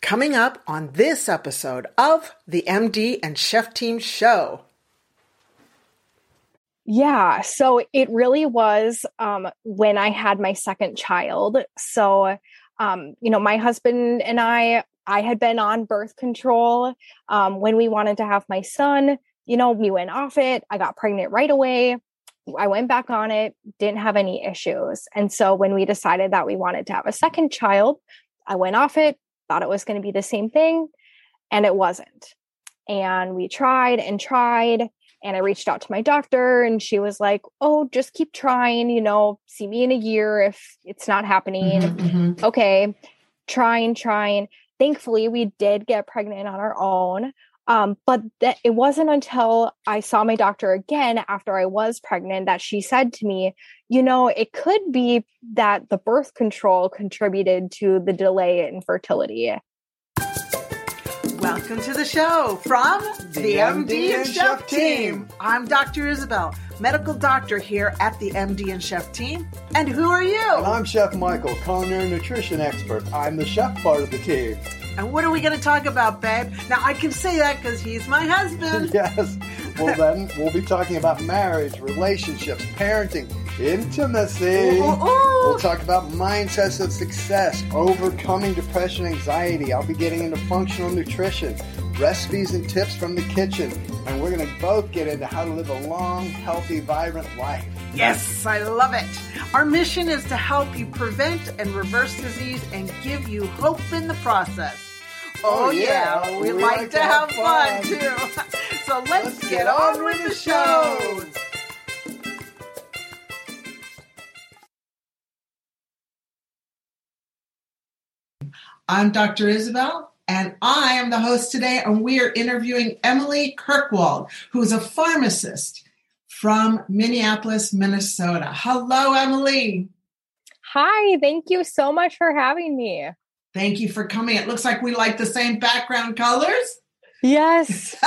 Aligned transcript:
Coming 0.00 0.34
up 0.34 0.62
on 0.66 0.90
this 0.92 1.28
episode 1.28 1.86
of 1.98 2.34
the 2.46 2.64
MD 2.66 3.18
and 3.22 3.36
Chef 3.36 3.74
Team 3.74 3.98
Show. 3.98 4.62
Yeah, 6.84 7.42
so 7.42 7.82
it 7.92 8.08
really 8.08 8.46
was 8.46 9.04
um, 9.18 9.48
when 9.64 9.98
I 9.98 10.10
had 10.10 10.40
my 10.40 10.54
second 10.54 10.96
child. 10.96 11.58
So, 11.76 12.38
um, 12.78 13.14
you 13.20 13.30
know, 13.30 13.40
my 13.40 13.58
husband 13.58 14.22
and 14.22 14.40
I, 14.40 14.84
I 15.06 15.20
had 15.20 15.38
been 15.40 15.58
on 15.58 15.84
birth 15.84 16.16
control 16.16 16.94
um, 17.28 17.60
when 17.60 17.76
we 17.76 17.88
wanted 17.88 18.18
to 18.18 18.24
have 18.24 18.44
my 18.48 18.62
son. 18.62 19.18
You 19.44 19.56
know, 19.56 19.72
we 19.72 19.90
went 19.90 20.10
off 20.10 20.38
it. 20.38 20.64
I 20.70 20.78
got 20.78 20.96
pregnant 20.96 21.32
right 21.32 21.50
away. 21.50 21.98
I 22.56 22.68
went 22.68 22.88
back 22.88 23.10
on 23.10 23.30
it, 23.30 23.54
didn't 23.78 23.98
have 23.98 24.16
any 24.16 24.44
issues. 24.46 25.06
And 25.14 25.30
so 25.30 25.54
when 25.54 25.74
we 25.74 25.84
decided 25.84 26.30
that 26.30 26.46
we 26.46 26.56
wanted 26.56 26.86
to 26.86 26.94
have 26.94 27.06
a 27.06 27.12
second 27.12 27.52
child, 27.52 27.98
I 28.46 28.56
went 28.56 28.76
off 28.76 28.96
it, 28.96 29.18
thought 29.48 29.62
it 29.62 29.68
was 29.68 29.84
going 29.84 30.00
to 30.00 30.06
be 30.06 30.12
the 30.12 30.22
same 30.22 30.50
thing, 30.50 30.88
and 31.50 31.66
it 31.66 31.74
wasn't. 31.74 32.34
And 32.88 33.34
we 33.34 33.48
tried 33.48 33.98
and 33.98 34.20
tried. 34.20 34.88
And 35.22 35.34
I 35.36 35.40
reached 35.40 35.66
out 35.66 35.80
to 35.80 35.90
my 35.90 36.00
doctor, 36.00 36.62
and 36.62 36.80
she 36.80 37.00
was 37.00 37.18
like, 37.18 37.42
Oh, 37.60 37.88
just 37.90 38.12
keep 38.12 38.32
trying, 38.32 38.88
you 38.88 39.00
know, 39.00 39.40
see 39.46 39.66
me 39.66 39.82
in 39.82 39.90
a 39.90 39.96
year 39.96 40.40
if 40.42 40.76
it's 40.84 41.08
not 41.08 41.24
happening. 41.24 41.80
Mm-hmm, 41.80 42.06
mm-hmm. 42.06 42.44
Okay, 42.44 42.94
trying, 43.48 43.94
trying. 43.94 44.46
Thankfully, 44.78 45.26
we 45.26 45.46
did 45.58 45.86
get 45.86 46.06
pregnant 46.06 46.46
on 46.46 46.60
our 46.60 46.80
own. 46.80 47.32
Um, 47.68 47.98
but 48.06 48.22
it 48.40 48.74
wasn't 48.74 49.10
until 49.10 49.72
I 49.86 50.00
saw 50.00 50.24
my 50.24 50.36
doctor 50.36 50.72
again 50.72 51.22
after 51.28 51.56
I 51.56 51.66
was 51.66 52.00
pregnant 52.00 52.46
that 52.46 52.62
she 52.62 52.80
said 52.80 53.12
to 53.14 53.26
me, 53.26 53.54
you 53.90 54.02
know, 54.02 54.28
it 54.28 54.52
could 54.52 54.80
be 54.90 55.24
that 55.52 55.90
the 55.90 55.98
birth 55.98 56.32
control 56.32 56.88
contributed 56.88 57.70
to 57.72 58.00
the 58.00 58.14
delay 58.14 58.66
in 58.66 58.80
fertility. 58.80 59.54
Welcome 61.48 61.80
to 61.80 61.94
the 61.94 62.04
show 62.04 62.60
from 62.62 63.00
the, 63.32 63.54
MD 63.54 64.14
and 64.14 64.26
Chef 64.28 64.66
team. 64.66 65.26
I'm 65.40 65.64
Dr. 65.64 66.06
Isabel, 66.06 66.54
medical 66.78 67.14
doctor 67.14 67.56
here 67.56 67.94
at 68.00 68.20
the 68.20 68.32
MD 68.32 68.70
and 68.70 68.84
Chef 68.84 69.10
team. 69.12 69.48
And 69.74 69.88
who 69.88 70.10
are 70.10 70.22
you? 70.22 70.54
And 70.56 70.66
I'm 70.66 70.84
Chef 70.84 71.14
Michael, 71.14 71.54
culinary 71.62 72.10
nutrition 72.10 72.60
expert. 72.60 73.02
I'm 73.14 73.38
the 73.38 73.46
chef 73.46 73.82
part 73.82 74.02
of 74.02 74.10
the 74.10 74.18
team. 74.18 74.58
And 74.98 75.10
what 75.10 75.24
are 75.24 75.30
we 75.30 75.40
going 75.40 75.56
to 75.56 75.62
talk 75.62 75.86
about, 75.86 76.20
babe? 76.20 76.52
Now, 76.68 76.80
I 76.82 76.92
can 76.92 77.12
say 77.12 77.38
that 77.38 77.56
because 77.56 77.80
he's 77.80 78.06
my 78.08 78.26
husband. 78.26 78.90
yes. 78.94 79.38
Well, 79.78 79.94
then 79.94 80.28
we'll 80.36 80.52
be 80.52 80.62
talking 80.62 80.96
about 80.96 81.22
marriage, 81.22 81.78
relationships, 81.80 82.64
parenting, 82.76 83.30
intimacy. 83.60 84.78
Ooh, 84.78 84.82
ooh, 84.82 85.04
ooh. 85.04 85.48
We'll 85.48 85.58
talk 85.58 85.80
about 85.82 86.10
mindsets 86.10 86.84
of 86.84 86.92
success, 86.92 87.62
overcoming 87.72 88.54
depression, 88.54 89.06
anxiety. 89.06 89.72
I'll 89.72 89.86
be 89.86 89.94
getting 89.94 90.24
into 90.24 90.36
functional 90.46 90.90
nutrition, 90.90 91.56
recipes 91.98 92.54
and 92.54 92.68
tips 92.68 92.96
from 92.96 93.14
the 93.14 93.22
kitchen. 93.22 93.72
And 94.06 94.20
we're 94.20 94.34
going 94.34 94.46
to 94.46 94.60
both 94.60 94.90
get 94.90 95.06
into 95.06 95.26
how 95.26 95.44
to 95.44 95.50
live 95.52 95.70
a 95.70 95.80
long, 95.86 96.26
healthy, 96.26 96.80
vibrant 96.80 97.28
life. 97.36 97.64
Yes, 97.94 98.44
I 98.46 98.58
love 98.58 98.94
it. 98.94 99.06
Our 99.54 99.64
mission 99.64 100.08
is 100.08 100.24
to 100.24 100.36
help 100.36 100.76
you 100.76 100.86
prevent 100.86 101.52
and 101.58 101.70
reverse 101.70 102.16
disease 102.20 102.64
and 102.72 102.92
give 103.02 103.28
you 103.28 103.46
hope 103.46 103.80
in 103.92 104.08
the 104.08 104.14
process. 104.14 104.84
Oh, 105.44 105.66
oh 105.66 105.70
yeah, 105.70 106.28
yeah, 106.28 106.40
we, 106.40 106.52
we 106.52 106.62
like, 106.62 106.78
like, 106.78 106.90
to 106.90 106.98
have, 106.98 107.30
have 107.30 107.82
fun. 107.82 107.82
fun, 107.84 108.42
too. 108.42 108.58
so 108.88 109.00
let's, 109.00 109.10
let's 109.10 109.40
get, 109.40 109.50
get, 109.50 109.66
on, 109.66 110.02
with 110.02 110.26
the 110.26 110.34
show. 110.34 111.22
I'm 118.88 119.12
Dr. 119.12 119.46
Isabel, 119.46 120.14
and 120.26 120.54
I 120.62 120.94
am 120.94 121.10
the 121.10 121.20
host 121.20 121.52
today, 121.52 121.82
and 121.84 122.00
we 122.00 122.18
are 122.20 122.32
interviewing 122.32 122.98
Emily 123.04 123.54
Kirkwald, 123.58 124.30
who 124.52 124.62
is 124.62 124.72
a 124.72 124.80
pharmacist 124.80 125.86
from 126.26 126.82
Minneapolis, 126.88 127.74
Minnesota. 127.74 128.50
Hello, 128.54 129.12
Emily. 129.12 129.90
Hi, 130.72 131.18
thank 131.18 131.50
you 131.50 131.62
so 131.62 131.92
much 131.92 132.16
for 132.16 132.34
having 132.34 132.74
me. 132.74 133.10
Thank 133.52 133.80
you 133.80 133.90
for 133.90 134.06
coming. 134.06 134.36
It 134.36 134.48
looks 134.48 134.64
like 134.64 134.80
we 134.80 134.94
like 134.94 135.18
the 135.18 135.26
same 135.26 135.58
background 135.58 136.16
colors. 136.16 136.78
Yes. 137.22 137.96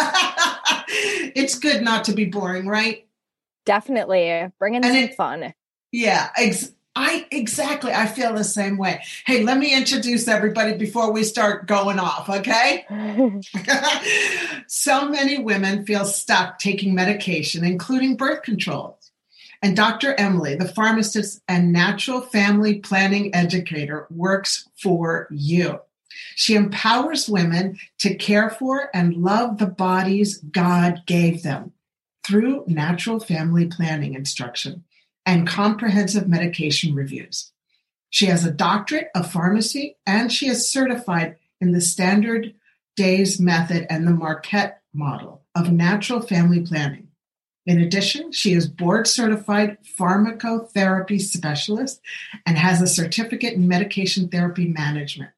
it's 0.88 1.60
good 1.60 1.82
not 1.82 2.06
to 2.06 2.14
be 2.14 2.26
boring, 2.26 2.68
right? 2.68 3.08
Definitely. 3.66 4.48
Bringing 4.60 4.84
some 4.84 4.96
it, 4.96 5.16
fun. 5.16 5.54
Yeah, 5.92 6.30
ex- 6.38 6.72
I 6.96 7.26
exactly. 7.32 7.94
I 7.94 8.06
feel 8.06 8.34
the 8.34 8.44
same 8.44 8.78
way. 8.78 9.02
Hey, 9.26 9.44
let 9.44 9.58
me 9.58 9.74
introduce 9.74 10.28
everybody 10.28 10.76
before 10.76 11.12
we 11.12 11.24
start 11.24 11.68
going 11.68 12.00
off, 12.00 12.30
okay? 12.30 12.86
so 14.68 15.08
many 15.08 15.40
women 15.40 15.86
feel 15.86 16.06
stuck 16.06 16.60
taking 16.60 16.94
medication, 16.94 17.64
including 17.64 18.18
birth 18.18 18.44
control. 18.44 18.98
And 19.62 19.76
Dr. 19.76 20.16
Emily, 20.18 20.56
the 20.56 20.68
pharmacist 20.68 21.42
and 21.48 21.72
natural 21.72 22.22
family 22.22 22.80
planning 22.80 23.34
educator, 23.36 24.08
works 24.10 24.68
for 24.76 25.28
you. 25.30 25.80
She 26.36 26.56
empowers 26.56 27.30
women 27.30 27.78
to 28.00 28.16
care 28.16 28.50
for 28.50 28.90
and 28.94 29.16
love 29.16 29.58
the 29.58 29.68
bodies 29.68 30.38
God 30.40 31.04
gave 31.06 31.44
them 31.44 31.74
through 32.26 32.66
natural 32.68 33.20
family 33.20 33.68
planning 33.68 34.14
instruction 34.14 34.84
and 35.26 35.48
comprehensive 35.48 36.28
medication 36.28 36.96
reviews. 36.96 37.52
She 38.10 38.26
has 38.28 38.46
a 38.46 38.52
doctorate 38.52 39.10
of 39.16 39.32
pharmacy 39.32 39.98
and 40.06 40.32
she 40.32 40.48
is 40.48 40.70
certified 40.70 41.38
in 41.60 41.72
the 41.72 41.82
standard 41.82 42.54
days 42.96 43.40
method 43.40 43.88
and 43.90 44.06
the 44.06 44.12
Marquette 44.12 44.82
model 44.94 45.44
of 45.56 45.72
natural 45.72 46.22
family 46.22 46.62
planning. 46.62 47.08
In 47.66 47.80
addition, 47.80 48.32
she 48.32 48.54
is 48.54 48.68
board 48.68 49.08
certified 49.08 49.78
pharmacotherapy 49.98 51.22
specialist 51.22 52.02
and 52.46 52.58
has 52.58 52.82
a 52.82 52.88
certificate 52.88 53.54
in 53.54 53.68
medication 53.68 54.28
therapy 54.28 54.68
management. 54.68 55.32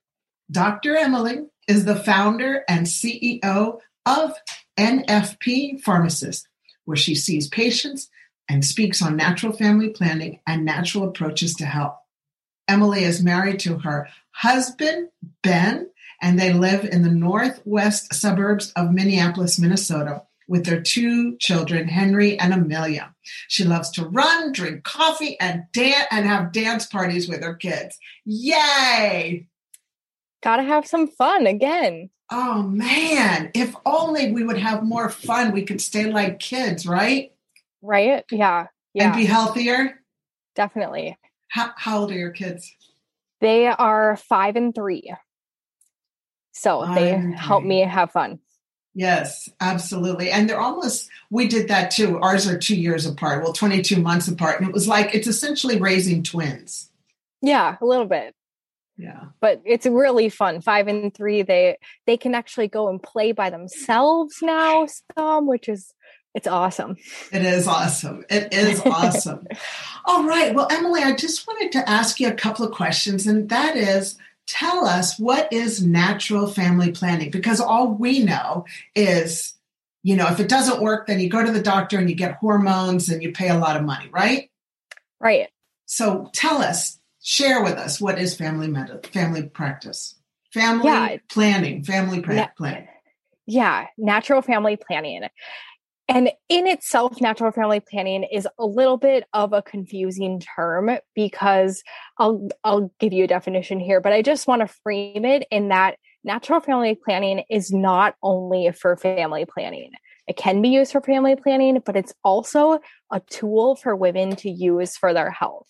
Dr. 0.53 0.95
Emily 0.95 1.47
is 1.67 1.83
the 1.83 1.95
founder 1.95 2.63
and 2.69 2.85
CEO 2.85 3.79
of 4.05 4.33
NFP 4.77 5.81
Pharmacist, 5.81 6.47
where 6.85 6.95
she 6.95 7.15
sees 7.15 7.47
patients 7.47 8.09
and 8.47 8.63
speaks 8.63 9.01
on 9.01 9.15
natural 9.15 9.51
family 9.51 9.89
planning 9.89 10.41
and 10.45 10.63
natural 10.63 11.07
approaches 11.07 11.55
to 11.55 11.65
health. 11.65 11.97
Emily 12.67 13.03
is 13.03 13.23
married 13.23 13.59
to 13.61 13.79
her 13.79 14.07
husband, 14.29 15.09
Ben, 15.41 15.89
and 16.21 16.39
they 16.39 16.53
live 16.53 16.85
in 16.85 17.01
the 17.01 17.09
northwest 17.09 18.13
suburbs 18.13 18.71
of 18.75 18.91
Minneapolis, 18.91 19.57
Minnesota, 19.57 20.21
with 20.47 20.65
their 20.65 20.81
two 20.81 21.35
children, 21.37 21.87
Henry 21.87 22.37
and 22.37 22.53
Amelia. 22.53 23.15
She 23.47 23.63
loves 23.63 23.89
to 23.91 24.05
run, 24.05 24.51
drink 24.51 24.83
coffee, 24.83 25.39
and 25.39 25.63
dance 25.71 26.05
and 26.11 26.27
have 26.27 26.51
dance 26.51 26.85
parties 26.85 27.27
with 27.27 27.41
her 27.41 27.55
kids. 27.55 27.97
Yay! 28.23 29.47
Gotta 30.43 30.63
have 30.63 30.85
some 30.85 31.07
fun 31.07 31.47
again. 31.47 32.09
Oh 32.29 32.63
man, 32.63 33.49
if 33.53 33.73
only 33.85 34.31
we 34.31 34.43
would 34.43 34.57
have 34.57 34.83
more 34.83 35.09
fun, 35.09 35.53
we 35.53 35.63
could 35.63 35.79
stay 35.79 36.11
like 36.11 36.39
kids, 36.39 36.85
right? 36.85 37.31
Right? 37.81 38.25
Yeah. 38.29 38.67
Yeah. 38.93 39.05
And 39.05 39.15
be 39.15 39.25
healthier? 39.25 40.01
Definitely. 40.53 41.17
How, 41.47 41.71
how 41.77 41.99
old 41.99 42.11
are 42.11 42.17
your 42.17 42.31
kids? 42.31 42.75
They 43.39 43.67
are 43.67 44.17
five 44.17 44.55
and 44.55 44.75
three. 44.75 45.13
So 46.51 46.81
five 46.81 46.95
they 46.95 47.35
help 47.37 47.63
me 47.63 47.79
have 47.79 48.11
fun. 48.11 48.39
Yes, 48.93 49.49
absolutely. 49.59 50.29
And 50.29 50.49
they're 50.49 50.59
almost, 50.59 51.09
we 51.31 51.47
did 51.47 51.67
that 51.69 51.89
too. 51.89 52.19
Ours 52.19 52.47
are 52.47 52.57
two 52.57 52.75
years 52.75 53.05
apart, 53.05 53.43
well, 53.43 53.53
22 53.53 54.01
months 54.01 54.27
apart. 54.27 54.59
And 54.59 54.69
it 54.69 54.73
was 54.73 54.87
like, 54.87 55.15
it's 55.15 55.27
essentially 55.27 55.79
raising 55.79 56.21
twins. 56.21 56.91
Yeah, 57.41 57.77
a 57.81 57.85
little 57.85 58.05
bit. 58.05 58.35
Yeah. 58.97 59.25
But 59.39 59.61
it's 59.65 59.85
really 59.85 60.29
fun. 60.29 60.61
Five 60.61 60.87
and 60.87 61.13
three, 61.13 61.41
they 61.41 61.77
they 62.05 62.17
can 62.17 62.35
actually 62.35 62.67
go 62.67 62.89
and 62.89 63.01
play 63.01 63.31
by 63.31 63.49
themselves 63.49 64.37
now, 64.41 64.87
some, 65.15 65.47
which 65.47 65.67
is 65.67 65.93
it's 66.35 66.47
awesome. 66.47 66.97
It 67.31 67.43
is 67.43 67.67
awesome. 67.67 68.23
It 68.29 68.53
is 68.53 68.81
awesome. 68.85 69.47
All 70.05 70.25
right. 70.25 70.53
Well, 70.53 70.67
Emily, 70.71 71.01
I 71.01 71.15
just 71.15 71.47
wanted 71.47 71.71
to 71.73 71.89
ask 71.89 72.19
you 72.19 72.27
a 72.27 72.33
couple 72.33 72.65
of 72.65 72.71
questions, 72.71 73.27
and 73.27 73.49
that 73.49 73.75
is 73.75 74.17
tell 74.47 74.85
us 74.85 75.17
what 75.17 75.51
is 75.51 75.85
natural 75.85 76.47
family 76.47 76.91
planning? 76.91 77.31
Because 77.31 77.59
all 77.59 77.87
we 77.93 78.19
know 78.19 78.65
is, 78.95 79.53
you 80.03 80.15
know, 80.15 80.27
if 80.27 80.39
it 80.39 80.49
doesn't 80.49 80.81
work, 80.81 81.07
then 81.07 81.19
you 81.19 81.29
go 81.29 81.43
to 81.43 81.51
the 81.51 81.61
doctor 81.61 81.97
and 81.97 82.09
you 82.09 82.15
get 82.15 82.35
hormones 82.35 83.09
and 83.09 83.23
you 83.23 83.31
pay 83.31 83.49
a 83.49 83.57
lot 83.57 83.77
of 83.77 83.83
money, 83.83 84.09
right? 84.11 84.49
Right. 85.19 85.49
So 85.85 86.29
tell 86.33 86.61
us, 86.61 86.99
share 87.23 87.63
with 87.63 87.73
us 87.73 87.99
what 87.99 88.19
is 88.19 88.35
family 88.35 88.67
med- 88.67 89.07
family 89.07 89.43
practice, 89.43 90.19
family 90.53 90.85
yeah. 90.85 91.17
planning, 91.29 91.83
family 91.83 92.21
pra- 92.21 92.35
yeah. 92.35 92.47
planning. 92.55 92.87
Yeah, 93.47 93.87
natural 93.97 94.41
family 94.41 94.77
planning. 94.77 95.23
And 96.09 96.31
in 96.49 96.67
itself, 96.67 97.21
natural 97.21 97.51
family 97.51 97.79
planning 97.79 98.23
is 98.23 98.47
a 98.59 98.65
little 98.65 98.97
bit 98.97 99.23
of 99.33 99.53
a 99.53 99.61
confusing 99.61 100.41
term 100.55 100.91
because 101.15 101.81
I'll 102.17 102.49
I'll 102.63 102.93
give 102.99 103.13
you 103.13 103.23
a 103.23 103.27
definition 103.27 103.79
here, 103.79 104.01
but 104.01 104.13
I 104.13 104.21
just 104.21 104.47
want 104.47 104.61
to 104.61 104.67
frame 104.83 105.23
it 105.25 105.47
in 105.49 105.69
that 105.69 105.95
natural 106.25 106.59
family 106.59 106.95
planning 106.95 107.43
is 107.49 107.71
not 107.71 108.15
only 108.21 108.71
for 108.71 108.97
family 108.97 109.45
planning. 109.45 109.91
It 110.27 110.37
can 110.37 110.61
be 110.61 110.69
used 110.69 110.91
for 110.91 111.01
family 111.01 111.35
planning, 111.35 111.81
but 111.85 111.95
it's 111.95 112.13
also 112.23 112.79
a 113.11 113.21
tool 113.29 113.75
for 113.75 113.95
women 113.95 114.35
to 114.37 114.49
use 114.49 114.95
for 114.97 115.13
their 115.13 115.31
health. 115.31 115.67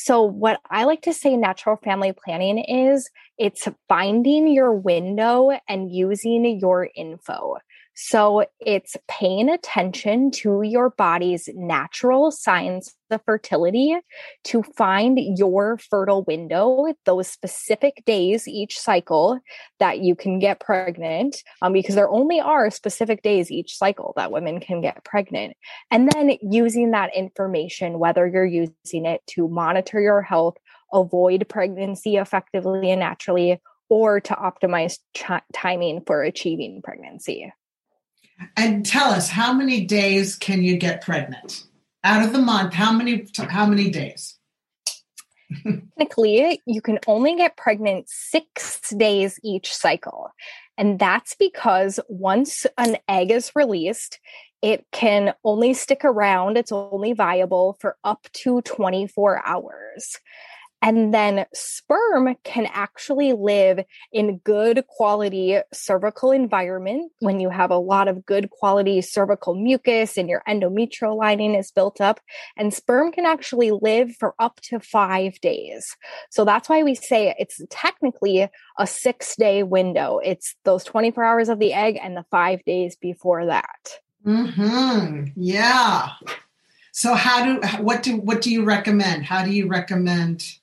So, 0.00 0.22
what 0.22 0.60
I 0.70 0.84
like 0.84 1.02
to 1.02 1.12
say 1.12 1.36
natural 1.36 1.76
family 1.82 2.12
planning 2.12 2.58
is 2.58 3.10
it's 3.36 3.66
finding 3.88 4.46
your 4.46 4.72
window 4.72 5.50
and 5.68 5.90
using 5.90 6.44
your 6.60 6.88
info. 6.94 7.56
So 8.00 8.44
it's 8.60 8.96
paying 9.08 9.48
attention 9.48 10.30
to 10.30 10.62
your 10.62 10.90
body's 10.90 11.48
natural 11.52 12.30
signs 12.30 12.94
of 13.10 13.20
fertility 13.24 13.98
to 14.44 14.62
find 14.62 15.18
your 15.36 15.78
fertile 15.78 16.22
window, 16.22 16.94
those 17.06 17.26
specific 17.26 18.04
days 18.06 18.46
each 18.46 18.78
cycle 18.78 19.40
that 19.80 19.98
you 19.98 20.14
can 20.14 20.38
get 20.38 20.60
pregnant, 20.60 21.42
um, 21.60 21.72
because 21.72 21.96
there 21.96 22.08
only 22.08 22.38
are 22.38 22.70
specific 22.70 23.22
days 23.22 23.50
each 23.50 23.76
cycle 23.76 24.12
that 24.14 24.30
women 24.30 24.60
can 24.60 24.80
get 24.80 25.02
pregnant. 25.04 25.56
And 25.90 26.08
then 26.12 26.38
using 26.40 26.92
that 26.92 27.16
information, 27.16 27.98
whether 27.98 28.28
you're 28.28 28.46
using 28.46 29.06
it 29.06 29.22
to 29.30 29.48
monitor 29.48 30.00
your 30.00 30.22
health, 30.22 30.56
avoid 30.92 31.48
pregnancy 31.48 32.14
effectively 32.14 32.92
and 32.92 33.00
naturally, 33.00 33.60
or 33.88 34.20
to 34.20 34.34
optimize 34.34 35.00
ch- 35.16 35.42
timing 35.52 36.02
for 36.06 36.22
achieving 36.22 36.80
pregnancy. 36.80 37.52
And 38.56 38.84
tell 38.86 39.10
us, 39.10 39.28
how 39.28 39.52
many 39.52 39.84
days 39.84 40.36
can 40.36 40.62
you 40.62 40.76
get 40.76 41.02
pregnant? 41.02 41.64
Out 42.04 42.24
of 42.24 42.32
the 42.32 42.38
month, 42.38 42.74
how 42.74 42.92
many 42.92 43.26
how 43.36 43.66
many 43.66 43.90
days? 43.90 44.38
Technically, 45.64 46.62
you 46.66 46.80
can 46.80 46.98
only 47.06 47.34
get 47.34 47.56
pregnant 47.56 48.08
6 48.08 48.90
days 48.90 49.40
each 49.42 49.74
cycle. 49.74 50.30
And 50.76 50.98
that's 50.98 51.34
because 51.34 51.98
once 52.08 52.66
an 52.76 52.98
egg 53.08 53.30
is 53.30 53.50
released, 53.56 54.20
it 54.62 54.86
can 54.92 55.34
only 55.44 55.74
stick 55.74 56.04
around, 56.04 56.56
it's 56.56 56.70
only 56.70 57.14
viable 57.14 57.76
for 57.80 57.96
up 58.04 58.28
to 58.34 58.60
24 58.62 59.42
hours. 59.46 60.18
And 60.80 61.12
then 61.12 61.44
sperm 61.52 62.36
can 62.44 62.66
actually 62.72 63.32
live 63.32 63.84
in 64.12 64.38
good 64.38 64.84
quality 64.86 65.58
cervical 65.72 66.30
environment 66.30 67.10
when 67.18 67.40
you 67.40 67.50
have 67.50 67.70
a 67.70 67.78
lot 67.78 68.06
of 68.06 68.24
good 68.24 68.50
quality 68.50 69.00
cervical 69.00 69.54
mucus 69.54 70.16
and 70.16 70.28
your 70.28 70.42
endometrial 70.48 71.16
lining 71.16 71.54
is 71.54 71.72
built 71.72 72.00
up. 72.00 72.20
And 72.56 72.72
sperm 72.72 73.10
can 73.10 73.26
actually 73.26 73.72
live 73.72 74.14
for 74.16 74.34
up 74.38 74.60
to 74.62 74.78
five 74.78 75.40
days. 75.40 75.96
So 76.30 76.44
that's 76.44 76.68
why 76.68 76.82
we 76.82 76.94
say 76.94 77.34
it's 77.38 77.60
technically 77.70 78.48
a 78.78 78.86
six 78.86 79.34
day 79.36 79.64
window. 79.64 80.20
It's 80.22 80.54
those 80.64 80.84
24 80.84 81.24
hours 81.24 81.48
of 81.48 81.58
the 81.58 81.72
egg 81.72 81.98
and 82.00 82.16
the 82.16 82.24
five 82.30 82.64
days 82.64 82.94
before 82.94 83.46
that. 83.46 83.98
Hmm. 84.24 85.24
Yeah. 85.36 86.10
So 86.92 87.14
how 87.14 87.44
do 87.44 87.66
what 87.78 88.02
do 88.02 88.16
what 88.16 88.42
do 88.42 88.50
you 88.50 88.64
recommend? 88.64 89.24
How 89.24 89.44
do 89.44 89.52
you 89.52 89.68
recommend 89.68 90.57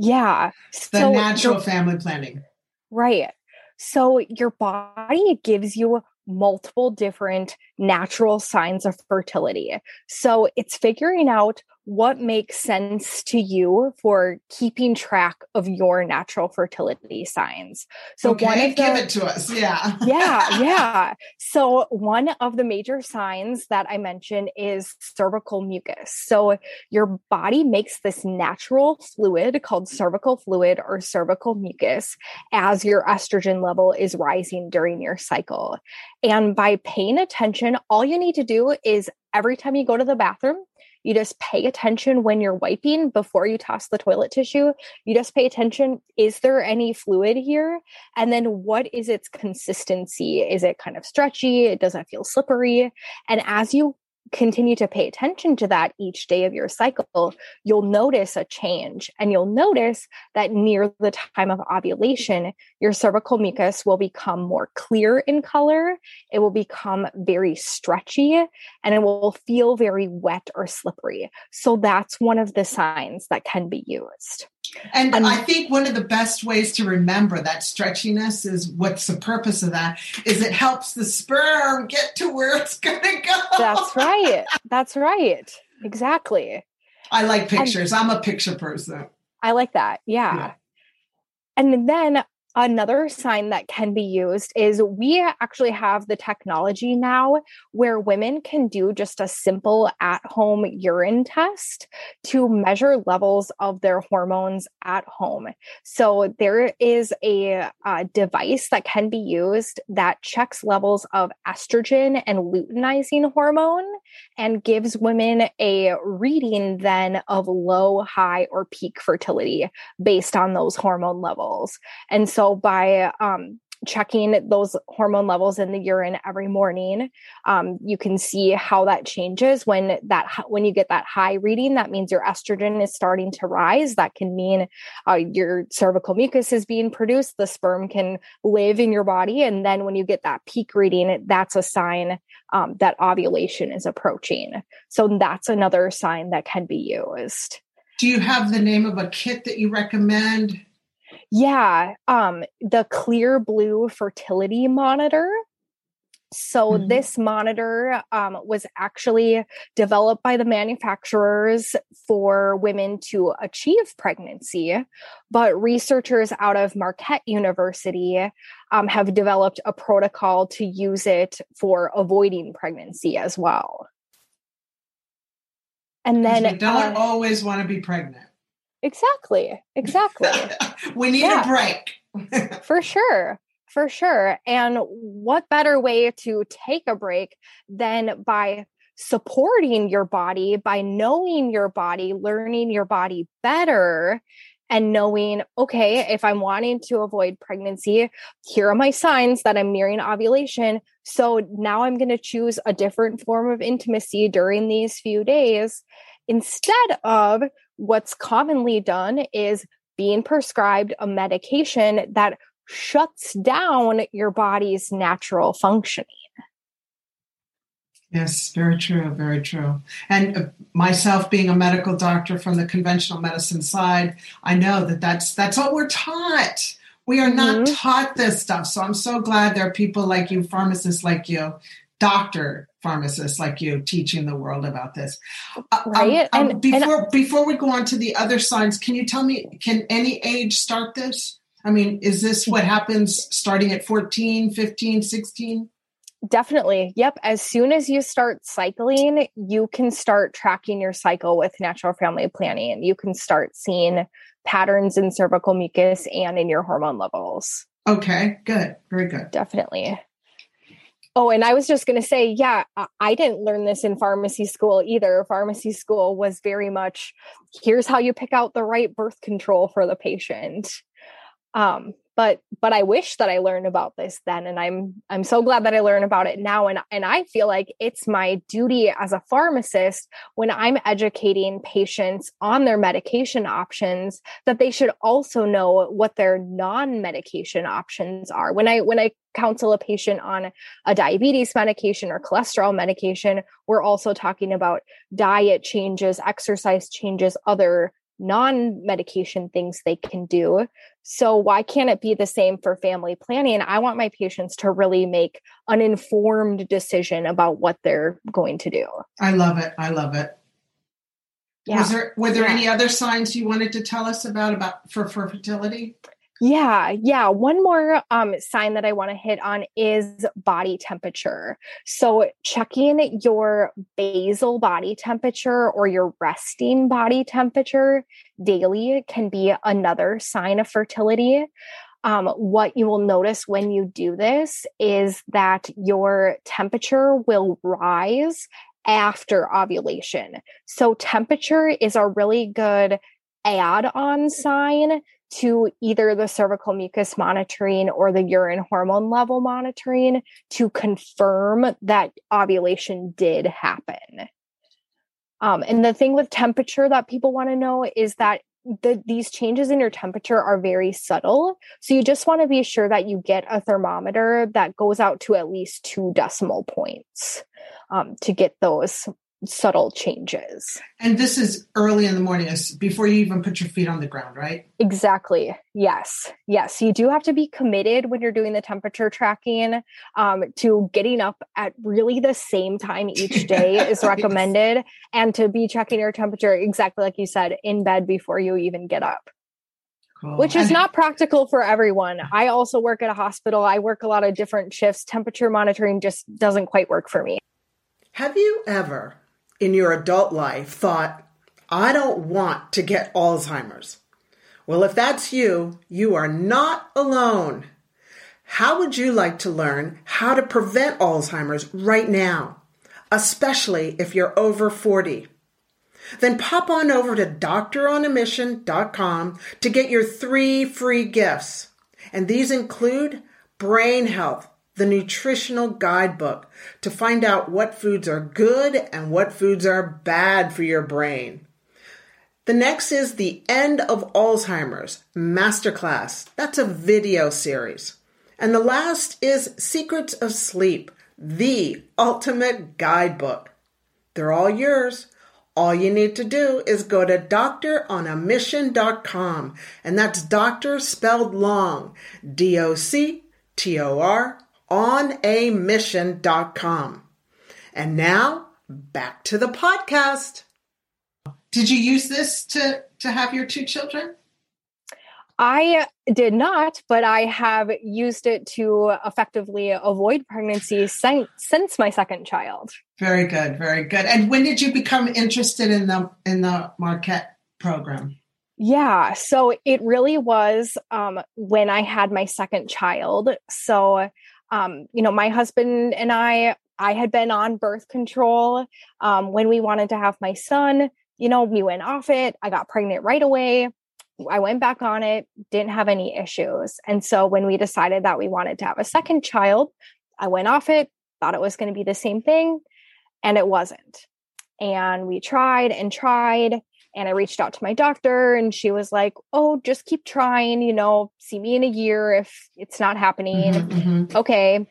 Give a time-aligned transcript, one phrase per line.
[0.00, 0.50] yeah.
[0.92, 2.42] The so natural family planning.
[2.90, 3.30] Right.
[3.76, 9.76] So your body gives you multiple different natural signs of fertility.
[10.06, 16.48] So it's figuring out what makes sense to you for keeping track of your natural
[16.48, 17.86] fertility signs.
[18.16, 19.50] So okay, one of the, give it to us.
[19.50, 19.96] Yeah.
[20.06, 21.14] yeah, yeah.
[21.38, 26.12] So one of the major signs that I mentioned is cervical mucus.
[26.14, 26.58] So
[26.90, 32.16] your body makes this natural fluid called cervical fluid or cervical mucus
[32.52, 35.78] as your estrogen level is rising during your cycle.
[36.22, 40.04] And by paying attention, all you need to do is every time you go to
[40.04, 40.56] the bathroom,
[41.02, 44.72] you just pay attention when you're wiping before you toss the toilet tissue.
[45.04, 47.80] You just pay attention is there any fluid here?
[48.16, 50.40] And then what is its consistency?
[50.40, 51.66] Is it kind of stretchy?
[51.66, 52.92] It doesn't feel slippery.
[53.28, 53.96] And as you
[54.32, 57.34] continue to pay attention to that each day of your cycle,
[57.64, 59.10] you'll notice a change.
[59.18, 64.70] And you'll notice that near the time of ovulation, your cervical mucus will become more
[64.74, 65.96] clear in color.
[66.32, 68.34] It will become very stretchy
[68.84, 71.30] and it will feel very wet or slippery.
[71.50, 74.46] So that's one of the signs that can be used.
[74.92, 79.06] And um, I think one of the best ways to remember that stretchiness is what's
[79.06, 83.20] the purpose of that is it helps the sperm get to where it's going to
[83.20, 83.40] go.
[83.58, 84.44] That's right.
[84.68, 85.50] That's right.
[85.84, 86.64] Exactly.
[87.10, 87.92] I like pictures.
[87.92, 89.06] And I'm a picture person.
[89.42, 90.00] I like that.
[90.06, 90.36] Yeah.
[90.36, 90.52] yeah.
[91.56, 92.24] And then
[92.56, 98.40] Another sign that can be used is we actually have the technology now where women
[98.40, 101.86] can do just a simple at home urine test
[102.24, 105.48] to measure levels of their hormones at home.
[105.84, 112.20] So there is a, a device that can be used that checks levels of estrogen
[112.26, 113.84] and luteinizing hormone
[114.36, 119.70] and gives women a reading then of low, high, or peak fertility
[120.02, 121.78] based on those hormone levels.
[122.10, 127.10] And so by um, checking those hormone levels in the urine every morning
[127.46, 131.74] um, you can see how that changes when that when you get that high reading
[131.74, 133.94] that means your estrogen is starting to rise.
[133.94, 134.68] That can mean
[135.06, 139.64] uh, your cervical mucus is being produced the sperm can live in your body and
[139.64, 142.18] then when you get that peak reading that's a sign
[142.52, 144.62] um, that ovulation is approaching.
[144.88, 147.60] So that's another sign that can be used.
[147.98, 150.60] Do you have the name of a kit that you recommend
[151.30, 155.28] yeah, um, the Clearblue fertility monitor.
[156.32, 156.88] So mm-hmm.
[156.88, 159.44] this monitor um, was actually
[159.74, 161.74] developed by the manufacturers
[162.06, 164.84] for women to achieve pregnancy,
[165.30, 168.30] but researchers out of Marquette University
[168.70, 173.88] um, have developed a protocol to use it for avoiding pregnancy as well.
[176.04, 178.24] And then we don't uh, always want to be pregnant.
[178.82, 179.62] Exactly.
[179.76, 180.30] Exactly.
[180.94, 181.44] we need yeah.
[181.44, 182.62] a break.
[182.64, 183.38] For sure.
[183.68, 184.38] For sure.
[184.46, 187.36] And what better way to take a break
[187.68, 194.20] than by supporting your body, by knowing your body, learning your body better,
[194.70, 198.08] and knowing, okay, if I'm wanting to avoid pregnancy,
[198.46, 200.80] here are my signs that I'm nearing ovulation.
[201.02, 205.82] So now I'm going to choose a different form of intimacy during these few days
[206.28, 207.42] instead of
[207.80, 209.64] what's commonly done is
[209.96, 216.06] being prescribed a medication that shuts down your body's natural functioning.
[218.12, 219.80] Yes, very true, very true.
[220.08, 225.00] And uh, myself being a medical doctor from the conventional medicine side, I know that
[225.00, 226.76] that's that's what we're taught.
[227.06, 227.74] We are not mm-hmm.
[227.74, 228.66] taught this stuff.
[228.66, 231.54] So I'm so glad there are people like you, pharmacists like you,
[232.00, 235.18] doctor pharmacists like you teaching the world about this.
[235.70, 236.28] Uh, right.
[236.32, 239.06] Um, um, and, before and, before we go on to the other signs, can you
[239.06, 241.38] tell me can any age start this?
[241.64, 245.68] I mean, is this what happens starting at 14, 15, 16?
[246.26, 246.92] Definitely.
[246.96, 247.18] Yep.
[247.22, 252.28] As soon as you start cycling, you can start tracking your cycle with natural family
[252.28, 252.82] planning.
[252.82, 254.06] You can start seeing
[254.44, 257.66] patterns in cervical mucus and in your hormone levels.
[257.88, 258.76] Okay, good.
[258.90, 259.30] Very good.
[259.30, 259.98] Definitely.
[261.20, 262.64] Oh, and I was just going to say, yeah,
[262.98, 265.26] I didn't learn this in pharmacy school either.
[265.28, 267.12] Pharmacy school was very much
[267.62, 270.72] here's how you pick out the right birth control for the patient.
[271.52, 275.40] Um, but but i wish that i learned about this then and i'm i'm so
[275.40, 278.92] glad that i learned about it now and and i feel like it's my duty
[279.00, 285.46] as a pharmacist when i'm educating patients on their medication options that they should also
[285.46, 288.52] know what their non-medication options are.
[288.52, 290.52] When i when i counsel a patient on
[290.86, 294.82] a diabetes medication or cholesterol medication we're also talking about
[295.14, 300.66] diet changes exercise changes other non medication things they can do.
[301.02, 303.62] So, why can't it be the same for family planning?
[303.62, 308.70] I want my patients to really make an informed decision about what they're going to
[308.70, 308.86] do.
[309.18, 309.72] I love it.
[309.78, 310.36] I love it.
[311.66, 311.78] Yeah.
[311.78, 312.52] Was there were there yeah.
[312.52, 315.96] any other signs you wanted to tell us about about for, for fertility?
[316.42, 317.28] Yeah, yeah.
[317.28, 321.58] One more um, sign that I want to hit on is body temperature.
[321.84, 328.06] So, checking your basal body temperature or your resting body temperature
[328.42, 331.44] daily can be another sign of fertility.
[332.04, 338.48] Um, what you will notice when you do this is that your temperature will rise
[338.86, 340.36] after ovulation.
[340.64, 342.98] So, temperature is a really good
[343.44, 350.22] add on sign to either the cervical mucus monitoring or the urine hormone level monitoring
[350.50, 354.28] to confirm that ovulation did happen.
[355.40, 358.42] Um, and the thing with temperature that people want to know is that
[358.82, 361.58] the, these changes in your temperature are very subtle.
[361.80, 365.20] So you just want to be sure that you get a thermometer that goes out
[365.20, 367.42] to at least two decimal points
[367.90, 369.08] um, to get those
[369.44, 370.80] subtle changes.
[370.98, 374.06] And this is early in the morning, before you even put your feet on the
[374.06, 374.66] ground, right?
[374.78, 375.56] Exactly.
[375.74, 376.30] Yes.
[376.46, 376.82] Yes.
[376.82, 379.82] You do have to be committed when you're doing the temperature tracking
[380.16, 385.48] um, to getting up at really the same time each day is recommended and to
[385.48, 389.30] be checking your temperature exactly like you said in bed before you even get up.
[390.20, 390.36] Cool.
[390.36, 392.20] Which is not practical for everyone.
[392.30, 393.64] I also work at a hospital.
[393.64, 395.02] I work a lot of different shifts.
[395.02, 397.38] Temperature monitoring just doesn't quite work for me.
[398.12, 399.14] Have you ever
[399.60, 401.26] in your adult life thought,
[401.68, 403.98] I don't want to get Alzheimer's.
[404.66, 407.66] Well, if that's you, you are not alone.
[408.44, 412.62] How would you like to learn how to prevent Alzheimer's right now,
[413.12, 415.28] especially if you're over 40?
[416.18, 421.68] Then pop on over to doctoronamission.com to get your three free gifts.
[422.12, 423.22] And these include
[423.58, 424.48] brain health,
[424.80, 430.54] the nutritional guidebook to find out what foods are good and what foods are bad
[430.54, 431.46] for your brain.
[432.46, 436.28] The next is the End of Alzheimer's Masterclass.
[436.34, 437.98] That's a video series.
[438.38, 443.50] And the last is Secrets of Sleep, the ultimate guidebook.
[444.14, 445.08] They're all yours.
[445.54, 451.94] All you need to do is go to doctoronamission.com, and that's doctor spelled long
[452.34, 453.24] D O C
[453.56, 454.38] T O R
[454.70, 456.12] onament.com.
[457.72, 460.44] And now back to the podcast.
[461.50, 464.14] Did you use this to to have your two children?
[465.42, 471.88] I did not, but I have used it to effectively avoid pregnancy since, since my
[471.88, 472.72] second child.
[472.98, 474.04] Very good, very good.
[474.04, 478.18] And when did you become interested in the in the Marquette program?
[478.58, 483.30] Yeah, so it really was um, when I had my second child.
[483.48, 484.10] So
[484.50, 488.66] um, you know, my husband and I, I had been on birth control
[489.00, 490.90] um, when we wanted to have my son.
[491.18, 492.36] You know, we went off it.
[492.42, 493.68] I got pregnant right away.
[494.28, 496.78] I went back on it, didn't have any issues.
[496.86, 499.70] And so when we decided that we wanted to have a second child,
[500.18, 500.90] I went off it,
[501.20, 502.60] thought it was going to be the same thing,
[503.22, 504.06] and it wasn't.
[504.60, 506.60] And we tried and tried.
[506.94, 510.62] And I reached out to my doctor, and she was like, Oh, just keep trying,
[510.62, 513.52] you know, see me in a year if it's not happening.
[513.52, 514.16] Mm-hmm, mm-hmm.
[514.16, 514.66] Okay,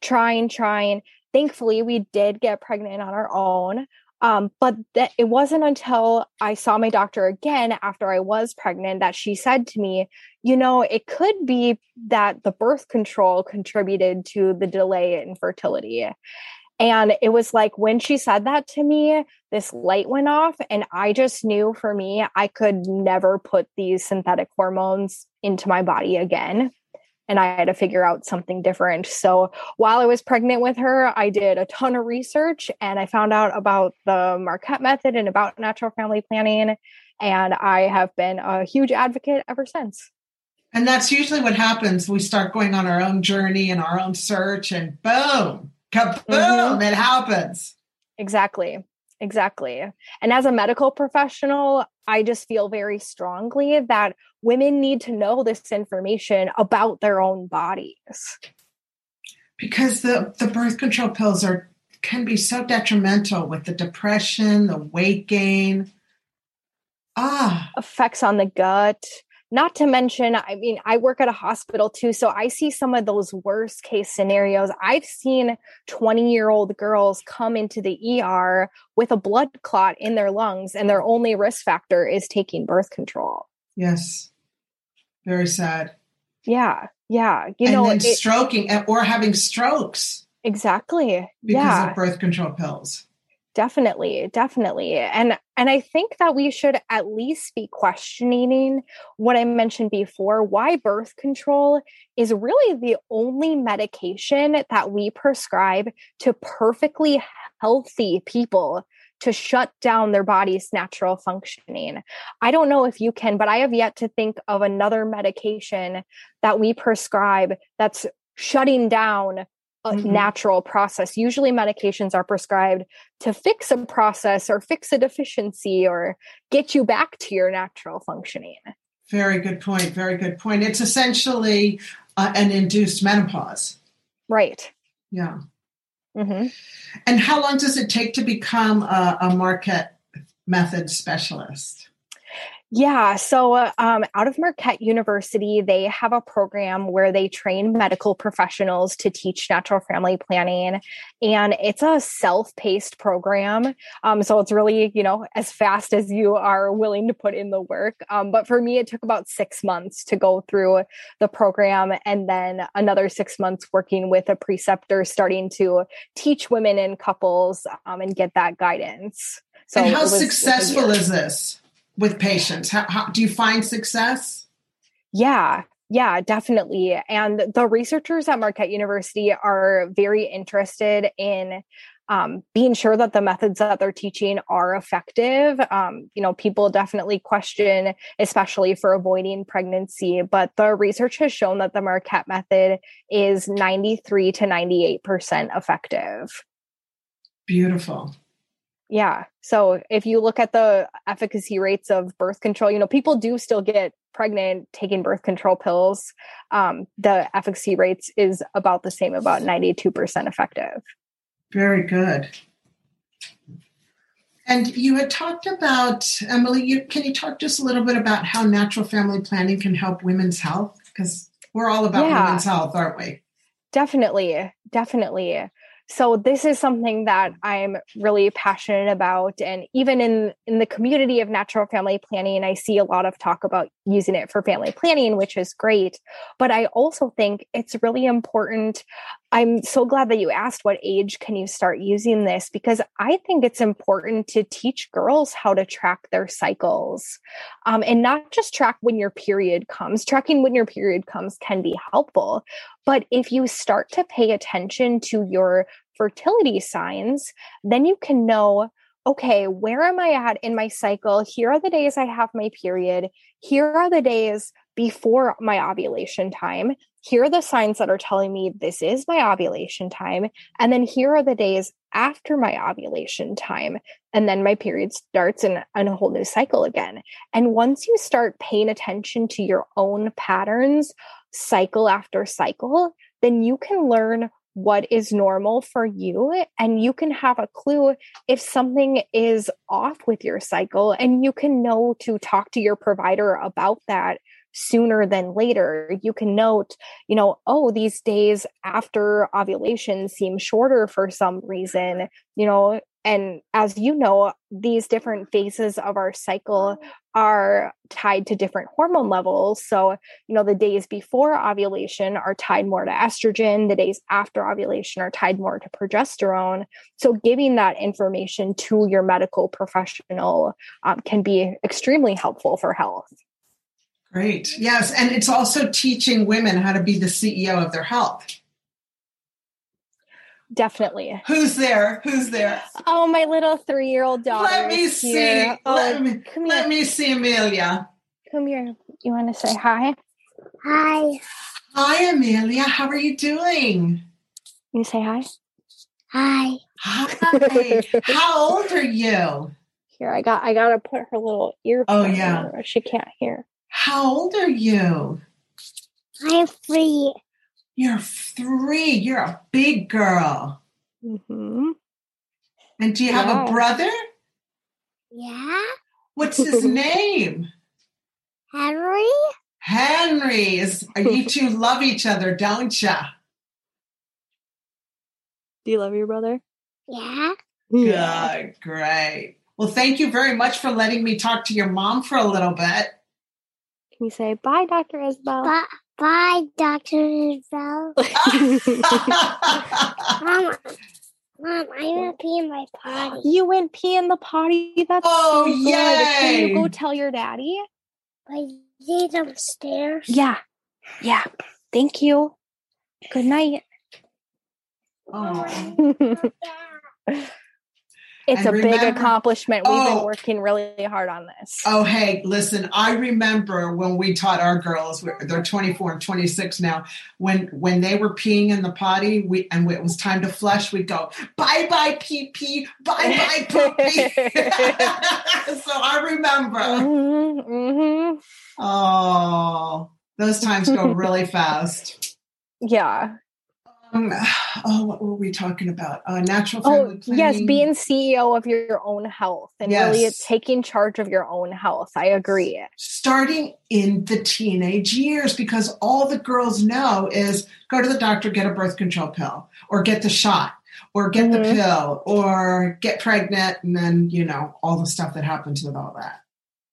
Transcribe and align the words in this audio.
trying, 0.00 0.48
trying. 0.48 1.02
Thankfully, 1.32 1.82
we 1.82 2.00
did 2.12 2.40
get 2.40 2.60
pregnant 2.60 3.00
on 3.00 3.14
our 3.14 3.34
own. 3.34 3.86
Um, 4.22 4.52
but 4.60 4.76
that 4.94 5.10
it 5.18 5.28
wasn't 5.28 5.64
until 5.64 6.26
I 6.40 6.54
saw 6.54 6.78
my 6.78 6.90
doctor 6.90 7.26
again 7.26 7.76
after 7.82 8.08
I 8.08 8.20
was 8.20 8.54
pregnant 8.54 9.00
that 9.00 9.16
she 9.16 9.34
said 9.34 9.66
to 9.68 9.80
me, 9.80 10.08
you 10.44 10.56
know, 10.56 10.82
it 10.82 11.08
could 11.08 11.34
be 11.44 11.80
that 12.06 12.44
the 12.44 12.52
birth 12.52 12.86
control 12.86 13.42
contributed 13.42 14.24
to 14.26 14.54
the 14.54 14.68
delay 14.68 15.20
in 15.20 15.34
fertility. 15.34 16.08
And 16.82 17.12
it 17.22 17.28
was 17.28 17.54
like 17.54 17.78
when 17.78 18.00
she 18.00 18.16
said 18.16 18.44
that 18.46 18.66
to 18.70 18.82
me, 18.82 19.24
this 19.52 19.72
light 19.72 20.08
went 20.08 20.26
off, 20.26 20.56
and 20.68 20.84
I 20.92 21.12
just 21.12 21.44
knew 21.44 21.74
for 21.80 21.94
me, 21.94 22.26
I 22.34 22.48
could 22.48 22.88
never 22.88 23.38
put 23.38 23.68
these 23.76 24.04
synthetic 24.04 24.48
hormones 24.56 25.28
into 25.44 25.68
my 25.68 25.82
body 25.82 26.16
again 26.16 26.72
and 27.28 27.38
I 27.38 27.56
had 27.56 27.68
to 27.68 27.74
figure 27.74 28.04
out 28.04 28.26
something 28.26 28.62
different. 28.62 29.06
So 29.06 29.52
while 29.76 30.00
I 30.00 30.06
was 30.06 30.22
pregnant 30.22 30.60
with 30.60 30.76
her, 30.76 31.16
I 31.16 31.30
did 31.30 31.56
a 31.56 31.66
ton 31.66 31.94
of 31.94 32.04
research 32.04 32.70
and 32.80 32.98
I 32.98 33.06
found 33.06 33.32
out 33.32 33.56
about 33.56 33.94
the 34.04 34.36
Marquette 34.40 34.82
method 34.82 35.14
and 35.14 35.28
about 35.28 35.58
natural 35.58 35.92
family 35.92 36.20
planning. 36.20 36.76
And 37.20 37.54
I 37.54 37.82
have 37.82 38.14
been 38.16 38.40
a 38.40 38.64
huge 38.64 38.90
advocate 38.90 39.44
ever 39.48 39.64
since. 39.64 40.10
And 40.74 40.86
that's 40.86 41.12
usually 41.12 41.40
what 41.40 41.54
happens. 41.54 42.08
We 42.08 42.18
start 42.18 42.52
going 42.52 42.74
on 42.74 42.86
our 42.86 43.00
own 43.00 43.22
journey 43.22 43.70
and 43.70 43.80
our 43.80 44.00
own 44.00 44.14
search, 44.14 44.72
and 44.72 45.00
boom, 45.02 45.70
kaboom, 45.92 46.24
mm-hmm. 46.26 46.82
it 46.82 46.94
happens. 46.94 47.76
Exactly. 48.18 48.82
Exactly. 49.20 49.80
And 50.20 50.32
as 50.32 50.46
a 50.46 50.52
medical 50.52 50.90
professional, 50.90 51.84
I 52.08 52.24
just 52.24 52.48
feel 52.48 52.68
very 52.68 52.98
strongly 52.98 53.78
that 53.88 54.16
women 54.42 54.80
need 54.80 55.00
to 55.02 55.12
know 55.12 55.44
this 55.44 55.70
information 55.70 56.50
about 56.58 57.00
their 57.00 57.20
own 57.20 57.46
bodies. 57.46 58.38
Because 59.58 60.02
the, 60.02 60.34
the 60.40 60.48
birth 60.48 60.76
control 60.76 61.10
pills 61.10 61.44
are 61.44 61.70
can 62.02 62.24
be 62.24 62.36
so 62.36 62.64
detrimental 62.64 63.46
with 63.46 63.64
the 63.64 63.72
depression, 63.72 64.66
the 64.66 64.78
weight 64.78 65.28
gain. 65.28 65.92
Ah. 67.16 67.70
Effects 67.76 68.24
on 68.24 68.38
the 68.38 68.46
gut. 68.46 69.04
Not 69.52 69.74
to 69.74 69.86
mention, 69.86 70.34
I 70.34 70.54
mean, 70.54 70.78
I 70.86 70.96
work 70.96 71.20
at 71.20 71.28
a 71.28 71.32
hospital 71.32 71.90
too, 71.90 72.14
so 72.14 72.30
I 72.30 72.48
see 72.48 72.70
some 72.70 72.94
of 72.94 73.04
those 73.04 73.34
worst 73.34 73.82
case 73.82 74.10
scenarios. 74.10 74.70
I've 74.80 75.04
seen 75.04 75.58
20 75.88 76.32
year 76.32 76.48
old 76.48 76.74
girls 76.78 77.22
come 77.26 77.54
into 77.54 77.82
the 77.82 78.22
ER 78.22 78.70
with 78.96 79.12
a 79.12 79.16
blood 79.18 79.48
clot 79.60 79.96
in 79.98 80.14
their 80.14 80.30
lungs, 80.30 80.74
and 80.74 80.88
their 80.88 81.02
only 81.02 81.34
risk 81.34 81.64
factor 81.64 82.08
is 82.08 82.26
taking 82.28 82.64
birth 82.64 82.88
control. 82.88 83.46
Yes. 83.76 84.30
Very 85.26 85.46
sad. 85.46 85.96
Yeah. 86.46 86.86
Yeah. 87.10 87.48
You 87.58 87.66
and 87.66 87.72
know, 87.74 87.86
then 87.88 87.98
it, 87.98 88.16
stroking 88.16 88.70
or 88.86 89.04
having 89.04 89.34
strokes. 89.34 90.26
Exactly. 90.44 91.30
Because 91.44 91.62
yeah. 91.62 91.90
of 91.90 91.94
birth 91.94 92.18
control 92.20 92.52
pills 92.52 93.06
definitely 93.54 94.28
definitely 94.32 94.94
and 94.94 95.38
and 95.56 95.68
i 95.68 95.80
think 95.80 96.16
that 96.18 96.34
we 96.34 96.50
should 96.50 96.76
at 96.88 97.06
least 97.06 97.54
be 97.54 97.68
questioning 97.70 98.82
what 99.16 99.36
i 99.36 99.44
mentioned 99.44 99.90
before 99.90 100.42
why 100.42 100.76
birth 100.76 101.14
control 101.16 101.80
is 102.16 102.32
really 102.32 102.78
the 102.80 102.96
only 103.10 103.54
medication 103.54 104.64
that 104.70 104.90
we 104.90 105.10
prescribe 105.10 105.90
to 106.18 106.32
perfectly 106.32 107.22
healthy 107.60 108.22
people 108.24 108.86
to 109.22 109.32
shut 109.32 109.70
down 109.80 110.10
their 110.10 110.24
body's 110.24 110.70
natural 110.72 111.16
functioning. 111.16 112.02
I 112.40 112.50
don't 112.50 112.68
know 112.68 112.86
if 112.86 113.00
you 113.00 113.12
can, 113.12 113.36
but 113.36 113.46
I 113.46 113.58
have 113.58 113.72
yet 113.72 113.94
to 113.96 114.08
think 114.08 114.36
of 114.48 114.62
another 114.62 115.04
medication 115.04 116.02
that 116.42 116.58
we 116.58 116.74
prescribe 116.74 117.54
that's 117.78 118.04
shutting 118.34 118.88
down 118.88 119.46
mm-hmm. 119.84 120.12
natural 120.12 120.62
process. 120.62 121.16
Usually, 121.16 121.50
medications 121.50 122.14
are 122.14 122.24
prescribed 122.24 122.84
to 123.20 123.32
fix 123.32 123.70
a 123.70 123.78
process 123.78 124.48
or 124.48 124.60
fix 124.60 124.92
a 124.92 124.98
deficiency 124.98 125.86
or 125.86 126.16
get 126.50 126.74
you 126.74 126.84
back 126.84 127.18
to 127.18 127.34
your 127.34 127.50
natural 127.50 128.00
functioning. 128.00 128.56
Very 129.10 129.40
good 129.40 129.60
point. 129.60 129.90
Very 129.90 130.16
good 130.16 130.38
point. 130.38 130.62
It's 130.62 130.80
essentially 130.80 131.80
uh, 132.16 132.32
an 132.34 132.50
induced 132.50 133.02
menopause. 133.02 133.78
Right. 134.28 134.72
Yeah. 135.10 135.40
Mm-hmm. 136.16 136.46
And 137.06 137.20
how 137.20 137.42
long 137.42 137.56
does 137.56 137.76
it 137.76 137.90
take 137.90 138.14
to 138.14 138.22
become 138.22 138.82
a, 138.82 139.18
a 139.20 139.36
Marquette 139.36 139.98
method 140.46 140.90
specialist? 140.90 141.88
Yeah. 142.74 143.16
So, 143.16 143.52
uh, 143.52 143.70
um, 143.76 144.02
out 144.14 144.28
of 144.28 144.38
Marquette 144.38 144.80
University, 144.80 145.60
they 145.60 145.84
have 145.88 146.14
a 146.14 146.22
program 146.22 146.90
where 146.90 147.12
they 147.12 147.28
train 147.28 147.74
medical 147.74 148.14
professionals 148.14 148.96
to 148.96 149.10
teach 149.10 149.50
natural 149.50 149.80
family 149.80 150.16
planning. 150.16 150.80
And 151.20 151.54
it's 151.62 151.82
a 151.82 152.00
self 152.00 152.56
paced 152.56 152.96
program. 152.96 153.74
Um, 154.02 154.22
so, 154.22 154.40
it's 154.40 154.50
really, 154.50 154.90
you 154.94 155.02
know, 155.02 155.26
as 155.34 155.52
fast 155.52 155.92
as 155.92 156.10
you 156.10 156.34
are 156.34 156.72
willing 156.72 157.08
to 157.08 157.14
put 157.14 157.34
in 157.34 157.50
the 157.50 157.60
work. 157.60 158.02
Um, 158.08 158.30
but 158.30 158.46
for 158.46 158.62
me, 158.62 158.78
it 158.78 158.86
took 158.86 159.02
about 159.02 159.28
six 159.28 159.62
months 159.62 160.02
to 160.04 160.16
go 160.16 160.42
through 160.48 160.84
the 161.20 161.28
program 161.28 161.92
and 162.06 162.26
then 162.26 162.66
another 162.74 163.10
six 163.10 163.38
months 163.38 163.66
working 163.70 164.08
with 164.08 164.30
a 164.30 164.36
preceptor 164.36 165.04
starting 165.04 165.50
to 165.56 165.84
teach 166.16 166.50
women 166.50 166.78
and 166.78 166.98
couples 166.98 167.66
um, 167.84 168.00
and 168.00 168.16
get 168.16 168.32
that 168.34 168.56
guidance. 168.56 169.42
So, 169.66 169.82
and 169.82 169.94
how 169.94 170.02
was, 170.02 170.18
successful 170.18 170.90
is 170.90 171.10
this? 171.10 171.61
With 171.96 172.18
patients? 172.18 172.70
How, 172.70 172.86
how, 172.88 173.06
do 173.06 173.20
you 173.20 173.28
find 173.28 173.64
success? 173.64 174.46
Yeah, 175.12 175.64
yeah, 175.90 176.20
definitely. 176.22 177.00
And 177.08 177.52
the 177.54 177.66
researchers 177.66 178.28
at 178.28 178.38
Marquette 178.38 178.70
University 178.70 179.32
are 179.32 179.88
very 179.94 180.24
interested 180.24 181.10
in 181.18 181.62
um, 182.08 182.42
being 182.54 182.74
sure 182.74 182.96
that 182.96 183.12
the 183.12 183.20
methods 183.20 183.58
that 183.58 183.78
they're 183.78 183.92
teaching 183.92 184.38
are 184.48 184.74
effective. 184.74 185.60
Um, 185.70 186.10
you 186.14 186.22
know, 186.22 186.34
people 186.34 186.68
definitely 186.68 187.18
question, 187.18 187.94
especially 188.18 188.74
for 188.74 188.92
avoiding 188.92 189.44
pregnancy, 189.44 190.22
but 190.22 190.50
the 190.56 190.74
research 190.74 191.18
has 191.18 191.32
shown 191.32 191.58
that 191.58 191.74
the 191.74 191.80
Marquette 191.80 192.26
method 192.26 192.80
is 193.10 193.48
93 193.48 194.32
to 194.32 194.44
98% 194.44 195.56
effective. 195.56 196.44
Beautiful. 197.46 198.14
Yeah. 198.92 199.24
So 199.40 199.80
if 199.88 200.04
you 200.04 200.20
look 200.20 200.38
at 200.38 200.52
the 200.52 200.86
efficacy 201.06 201.58
rates 201.58 201.90
of 201.90 202.16
birth 202.18 202.40
control, 202.40 202.70
you 202.70 202.78
know, 202.78 202.86
people 202.86 203.16
do 203.16 203.38
still 203.38 203.62
get 203.62 203.94
pregnant 204.12 204.68
taking 204.74 205.02
birth 205.02 205.22
control 205.22 205.56
pills. 205.56 206.12
Um, 206.50 206.86
the 206.98 207.34
efficacy 207.34 207.74
rates 207.74 208.10
is 208.18 208.42
about 208.54 208.82
the 208.82 208.90
same, 208.90 209.14
about 209.14 209.40
92% 209.40 210.28
effective. 210.28 210.82
Very 211.54 211.84
good. 211.84 212.28
And 214.46 214.76
you 214.76 214.96
had 214.96 215.08
talked 215.08 215.46
about, 215.46 216.06
Emily, 216.28 216.62
you, 216.62 216.84
can 216.84 217.04
you 217.04 217.14
talk 217.14 217.38
just 217.38 217.60
a 217.60 217.64
little 217.64 217.84
bit 217.84 217.96
about 217.96 218.26
how 218.26 218.42
natural 218.42 218.84
family 218.84 219.22
planning 219.22 219.58
can 219.58 219.74
help 219.74 220.02
women's 220.02 220.40
health? 220.40 220.78
Because 220.84 221.30
we're 221.54 221.70
all 221.70 221.86
about 221.86 222.04
yeah, 222.04 222.26
women's 222.26 222.44
health, 222.44 222.76
aren't 222.76 222.98
we? 222.98 223.22
Definitely. 223.72 224.52
Definitely 224.70 225.48
so 225.94 226.16
this 226.16 226.44
is 226.44 226.58
something 226.58 227.04
that 227.04 227.32
i'm 227.42 227.76
really 227.96 228.30
passionate 228.30 228.90
about 228.90 229.40
and 229.40 229.64
even 229.74 230.00
in 230.00 230.32
in 230.46 230.58
the 230.58 230.66
community 230.66 231.20
of 231.20 231.28
natural 231.28 231.66
family 231.66 231.98
planning 232.08 232.44
i 232.44 232.54
see 232.54 232.78
a 232.78 232.84
lot 232.84 233.04
of 233.06 233.18
talk 233.18 233.44
about 233.44 233.68
using 233.84 234.14
it 234.14 234.30
for 234.30 234.42
family 234.42 234.72
planning 234.72 235.16
which 235.16 235.36
is 235.36 235.52
great. 235.54 235.98
But 236.38 236.50
i 236.50 236.66
also 236.66 237.12
think 237.16 237.46
it's 237.52 237.76
really 237.82 238.06
important 238.06 238.84
i'm 239.32 239.62
so 239.62 239.84
glad 239.84 240.08
that 240.10 240.18
you 240.18 240.30
asked 240.30 240.64
what 240.64 240.78
age 240.82 241.18
can 241.18 241.36
you 241.36 241.46
start 241.46 241.78
using 241.78 242.24
this 242.24 242.48
because 242.50 242.80
i 242.98 243.18
think 243.26 243.44
it's 243.44 243.60
important 243.60 244.28
to 244.28 244.44
teach 244.44 244.90
girls 244.92 245.32
how 245.32 245.54
to 245.54 245.64
track 245.64 246.08
their 246.10 246.28
cycles. 246.28 247.18
Um, 247.66 247.82
and 247.86 248.02
not 248.02 248.30
just 248.30 248.54
track 248.54 248.76
when 248.80 248.96
your 248.96 249.10
period 249.10 249.68
comes 249.68 250.04
tracking 250.04 250.42
when 250.42 250.54
your 250.54 250.66
period 250.66 251.06
comes 251.06 251.36
can 251.40 251.62
be 251.62 251.74
helpful. 251.92 252.44
But 252.84 253.04
if 253.10 253.30
you 253.30 253.46
start 253.46 253.90
to 253.92 254.04
pay 254.04 254.32
attention 254.32 255.00
to 255.00 255.26
your 255.30 255.66
fertility 255.96 256.60
signs, 256.60 257.32
then 257.64 257.84
you 257.84 257.96
can 258.00 258.26
know 258.26 258.70
okay, 259.06 259.48
where 259.48 259.82
am 259.82 259.98
I 259.98 260.12
at 260.12 260.38
in 260.42 260.54
my 260.54 260.68
cycle? 260.68 261.24
Here 261.26 261.50
are 261.50 261.60
the 261.60 261.70
days 261.70 261.96
I 261.96 262.04
have 262.04 262.30
my 262.34 262.50
period. 262.60 263.08
Here 263.40 263.66
are 263.66 263.90
the 263.90 264.02
days 264.02 264.52
before 264.76 265.36
my 265.40 265.70
ovulation 265.70 266.30
time. 266.30 266.76
Here 267.02 267.24
are 267.24 267.30
the 267.30 267.40
signs 267.40 267.78
that 267.78 267.90
are 267.90 267.98
telling 267.98 268.32
me 268.32 268.52
this 268.56 268.80
is 268.80 269.06
my 269.08 269.32
ovulation 269.32 269.90
time. 269.90 270.28
And 270.60 270.72
then 270.72 270.84
here 270.84 271.16
are 271.16 271.22
the 271.22 271.34
days 271.34 271.72
after 271.92 272.36
my 272.36 272.56
ovulation 272.70 273.34
time. 273.34 273.78
And 274.12 274.28
then 274.28 274.44
my 274.44 274.54
period 274.54 274.92
starts 274.92 275.42
and, 275.42 275.64
a 275.74 275.96
whole 275.96 276.10
new 276.10 276.24
cycle 276.24 276.62
again. 276.62 277.02
And 277.34 277.54
once 277.54 277.88
you 277.88 277.96
start 277.98 278.38
paying 278.38 278.68
attention 278.68 279.26
to 279.28 279.42
your 279.42 279.66
own 279.76 280.12
patterns, 280.16 280.94
cycle 281.32 281.88
after 281.88 282.24
cycle, 282.24 282.94
then 283.20 283.42
you 283.42 283.56
can 283.56 283.88
learn 283.88 284.30
what 284.54 284.86
is 284.90 285.12
normal 285.12 285.62
for 285.62 285.86
you 285.86 286.44
and 286.58 286.82
you 286.82 286.92
can 286.92 287.10
have 287.10 287.38
a 287.38 287.48
clue 287.54 287.94
if 288.28 288.40
something 288.40 289.02
is 289.12 289.50
off 289.68 289.96
with 290.06 290.24
your 290.24 290.40
cycle 290.40 290.92
and 290.92 291.24
you 291.24 291.32
can 291.32 291.62
know 291.62 291.94
to 292.00 292.18
talk 292.18 292.50
to 292.50 292.60
your 292.60 292.76
provider 292.76 293.34
about 293.34 293.80
that 293.88 294.18
sooner 294.54 295.06
than 295.06 295.34
later. 295.34 295.96
You 296.02 296.12
can 296.12 296.34
note 296.34 296.76
you 297.08 297.16
know 297.16 297.38
oh 297.46 297.70
these 297.70 298.00
days 298.00 298.46
after 298.64 299.28
ovulation 299.34 300.08
seem 300.08 300.38
shorter 300.38 300.86
for 300.86 301.10
some 301.10 301.40
reason 301.44 302.08
you 302.36 302.46
know 302.46 302.80
and 303.04 303.40
as 303.52 303.76
you 303.78 303.94
know 303.94 304.32
these 304.50 304.86
different 304.86 305.30
phases 305.32 305.78
of 305.78 305.96
our 305.96 306.12
cycle 306.12 306.78
are 307.14 307.74
tied 307.90 308.26
to 308.26 308.36
different 308.36 308.68
hormone 308.74 309.08
levels. 309.08 309.64
So 309.64 309.92
you 310.28 310.34
know 310.34 310.44
the 310.44 310.54
days 310.54 310.86
before 310.86 311.38
ovulation 311.38 312.16
are 312.16 312.34
tied 312.34 312.66
more 312.66 312.84
to 312.84 312.90
estrogen 312.90 313.68
the 313.68 313.76
days 313.76 314.00
after 314.10 314.48
ovulation 314.50 315.02
are 315.02 315.10
tied 315.10 315.38
more 315.38 315.58
to 315.58 315.68
progesterone. 315.70 316.64
So 316.96 317.14
giving 317.14 317.56
that 317.56 317.76
information 317.78 318.54
to 318.54 318.86
your 318.88 319.02
medical 319.02 319.48
professional 319.48 320.54
um, 320.84 321.00
can 321.00 321.22
be 321.22 321.54
extremely 321.64 322.14
helpful 322.14 322.56
for 322.56 322.72
health. 322.72 323.12
Great. 324.12 324.58
Yes 324.58 324.92
and 324.92 325.10
it's 325.10 325.28
also 325.28 325.70
teaching 325.70 326.26
women 326.26 326.56
how 326.58 326.72
to 326.72 326.82
be 326.82 326.98
the 326.98 327.06
ceo 327.06 327.64
of 327.64 327.72
their 327.72 327.82
health 327.82 328.41
Definitely. 330.52 331.22
Who's 331.26 331.56
there? 331.56 332.00
Who's 332.04 332.30
there? 332.30 332.62
Oh, 332.86 333.06
my 333.06 333.24
little 333.24 333.56
three-year-old 333.56 334.24
daughter. 334.24 334.44
Let 334.44 334.68
me 334.68 334.88
see. 334.88 335.12
Here. 335.12 335.58
Oh, 335.64 335.74
let 335.74 336.02
me, 336.02 336.18
come 336.18 336.44
let 336.46 336.68
me 336.68 336.84
see 336.84 337.12
Amelia. 337.12 337.88
Come 338.30 338.46
here. 338.46 338.74
You 339.02 339.12
want 339.12 339.32
to 339.32 339.38
say 339.38 339.54
hi? 339.54 339.94
Hi. 340.64 341.20
Hi, 341.74 342.10
Amelia. 342.10 342.64
How 342.64 342.88
are 342.88 342.96
you 342.96 343.16
doing? 343.16 344.02
You 344.72 344.84
say 344.84 345.02
hi. 345.02 345.22
Hi. 346.08 346.58
Hi. 346.78 347.82
How 348.04 348.50
old 348.50 348.72
are 348.72 348.82
you? 348.82 349.54
Here, 349.98 350.10
I 350.12 350.20
got. 350.20 350.42
I 350.42 350.52
got 350.52 350.68
to 350.70 350.78
put 350.78 351.02
her 351.10 351.18
little 351.18 351.56
ear. 351.64 351.84
Oh 351.88 352.04
yeah. 352.04 352.50
She 352.64 352.80
can't 352.80 353.08
hear. 353.18 353.46
How 353.68 354.04
old 354.04 354.34
are 354.34 354.50
you? 354.50 355.20
I'm 356.24 356.46
three. 356.46 357.14
You're 357.76 357.98
three. 357.98 358.90
You're 358.92 359.18
a 359.18 359.40
big 359.50 359.88
girl. 359.88 360.62
Mm-hmm. 361.04 361.70
And 362.80 362.94
do 362.94 363.04
you 363.04 363.12
have 363.12 363.26
Yeah. 363.26 363.44
a 363.44 363.50
brother? 363.50 363.90
Yeah. 365.10 365.62
What's 366.14 366.36
his 366.36 366.64
name? 366.64 367.48
Henry. 368.52 369.04
Henry. 369.58 370.58
Is 370.58 370.86
you 370.96 371.24
two 371.28 371.48
love 371.50 371.82
each 371.82 372.04
other, 372.06 372.34
don't 372.36 372.80
you? 372.82 372.90
Do 375.64 375.70
you 375.70 375.78
love 375.78 375.94
your 375.94 376.06
brother? 376.06 376.40
Yeah. 376.88 377.32
Good, 377.70 378.56
great. 378.60 379.38
Well, 379.56 379.68
thank 379.68 380.00
you 380.00 380.10
very 380.10 380.34
much 380.36 380.58
for 380.58 380.70
letting 380.70 381.04
me 381.04 381.16
talk 381.16 381.44
to 381.46 381.54
your 381.54 381.68
mom 381.68 382.02
for 382.02 382.18
a 382.18 382.24
little 382.26 382.50
bit. 382.52 382.88
Can 383.96 384.06
you 384.06 384.10
say 384.10 384.34
bye, 384.34 384.66
Doctor 384.68 385.00
Isabel? 385.00 385.44
Bye, 385.44 385.64
bye, 386.02 386.42
Doctor 386.58 386.96
Isabel. 386.98 387.94
Mom, 390.20 390.56
Mom, 391.38 391.66
I 391.78 391.84
want 391.84 392.18
to 392.18 392.22
pee 392.22 392.38
in 392.38 392.48
my 392.48 392.66
potty. 392.74 393.20
you 393.28 393.44
went 393.44 393.72
pee 393.72 393.96
in 393.96 394.08
the 394.08 394.16
potty. 394.16 394.84
That's 394.88 395.06
Oh, 395.08 395.44
so 395.46 395.70
good. 395.70 396.06
Can 396.18 396.48
you 396.48 396.54
go 396.54 396.66
tell 396.66 396.92
your 396.92 397.12
daddy? 397.12 397.56
I 398.28 398.48
need 398.80 399.14
upstairs. 399.14 400.08
Yeah. 400.08 400.38
Yeah. 401.00 401.22
Thank 401.72 402.02
you. 402.02 402.34
Good 403.12 403.24
night. 403.26 403.62
oh. 405.12 405.94
oh 407.08 407.26
it's 408.26 408.46
And 408.46 408.56
a 408.56 408.62
big 408.62 408.82
accomplishment. 408.82 409.66
We've 409.68 409.74
Oh. 409.78 409.94
been 409.96 410.04
working 410.04 410.40
really 410.40 410.84
hard 410.84 411.08
on 411.08 411.26
this. 411.40 411.60
Oh, 411.66 411.84
hey, 411.84 412.22
listen, 412.24 412.68
I 412.72 412.92
remember 412.94 413.74
when 413.74 413.96
we 413.96 414.14
taught 414.14 414.40
our 414.40 414.58
girls, 414.58 415.02
we're- 415.02 415.16
they're 415.26 415.42
24 415.42 415.92
and 415.92 416.00
26 416.00 416.60
now, 416.60 416.84
when 417.18 417.48
when 417.52 417.80
they 417.80 417.96
were 417.96 418.14
peeing 418.14 418.50
in 418.50 418.62
the 418.62 418.72
potty 418.72 419.22
we 419.26 419.48
and 419.50 419.70
it 419.70 419.82
was 419.82 419.96
time 419.96 420.22
to 420.22 420.28
flush, 420.28 420.72
we'd 420.72 420.86
go, 420.88 421.10
bye 421.36 421.66
bye 421.70 421.96
pee 422.00 422.30
pee, 422.32 422.66
bye 422.84 422.94
bye 422.94 423.46
poopy. 423.48 423.90
so 425.60 425.72
I 425.74 426.00
remember. 426.12 426.58
Mhm, 426.60 427.46
mhm. 427.46 428.18
Oh, 428.58 429.90
those 430.18 430.40
times 430.40 430.68
go 430.68 430.92
really 430.92 431.26
fast. 431.26 432.16
Yeah. 432.60 433.16
Um, 433.92 434.12
oh, 434.64 434.84
what 434.84 435.02
were 435.02 435.14
we 435.14 435.30
talking 435.30 435.68
about? 435.68 436.02
Uh, 436.06 436.20
natural 436.20 436.62
Oh, 436.64 436.84
planning. 437.00 437.02
yes, 437.18 437.40
being 437.42 437.70
CEO 437.74 438.36
of 438.36 438.46
your 438.46 438.80
own 438.84 439.04
health 439.04 439.52
and 439.60 439.70
really 439.72 440.10
taking 440.26 440.62
charge 440.62 440.98
of 440.98 441.08
your 441.08 441.26
own 441.26 441.52
health. 441.52 441.92
I 441.96 442.06
agree. 442.06 442.64
starting 442.76 443.54
in 443.68 444.04
the 444.04 444.22
teenage 444.22 444.94
years 444.94 445.34
because 445.34 445.70
all 445.80 446.08
the 446.08 446.18
girls 446.18 446.62
know 446.62 447.08
is 447.12 447.46
go 447.68 447.82
to 447.82 447.88
the 447.88 447.98
doctor, 447.98 448.30
get 448.30 448.46
a 448.46 448.50
birth 448.50 448.76
control 448.76 449.08
pill, 449.08 449.48
or 449.68 449.82
get 449.82 450.02
the 450.02 450.08
shot, 450.08 450.52
or 450.94 451.10
get 451.10 451.32
the 451.32 451.38
Mhm. 451.38 451.54
pill, 451.54 452.02
or 452.06 452.78
get 452.80 453.00
pregnant, 453.00 453.58
and 453.62 453.76
then, 453.76 454.08
you 454.10 454.24
know, 454.24 454.54
all 454.62 454.78
the 454.78 454.86
stuff 454.86 455.14
that 455.14 455.24
happens 455.24 455.64
with 455.64 455.74
all 455.74 455.94
that. 455.98 456.20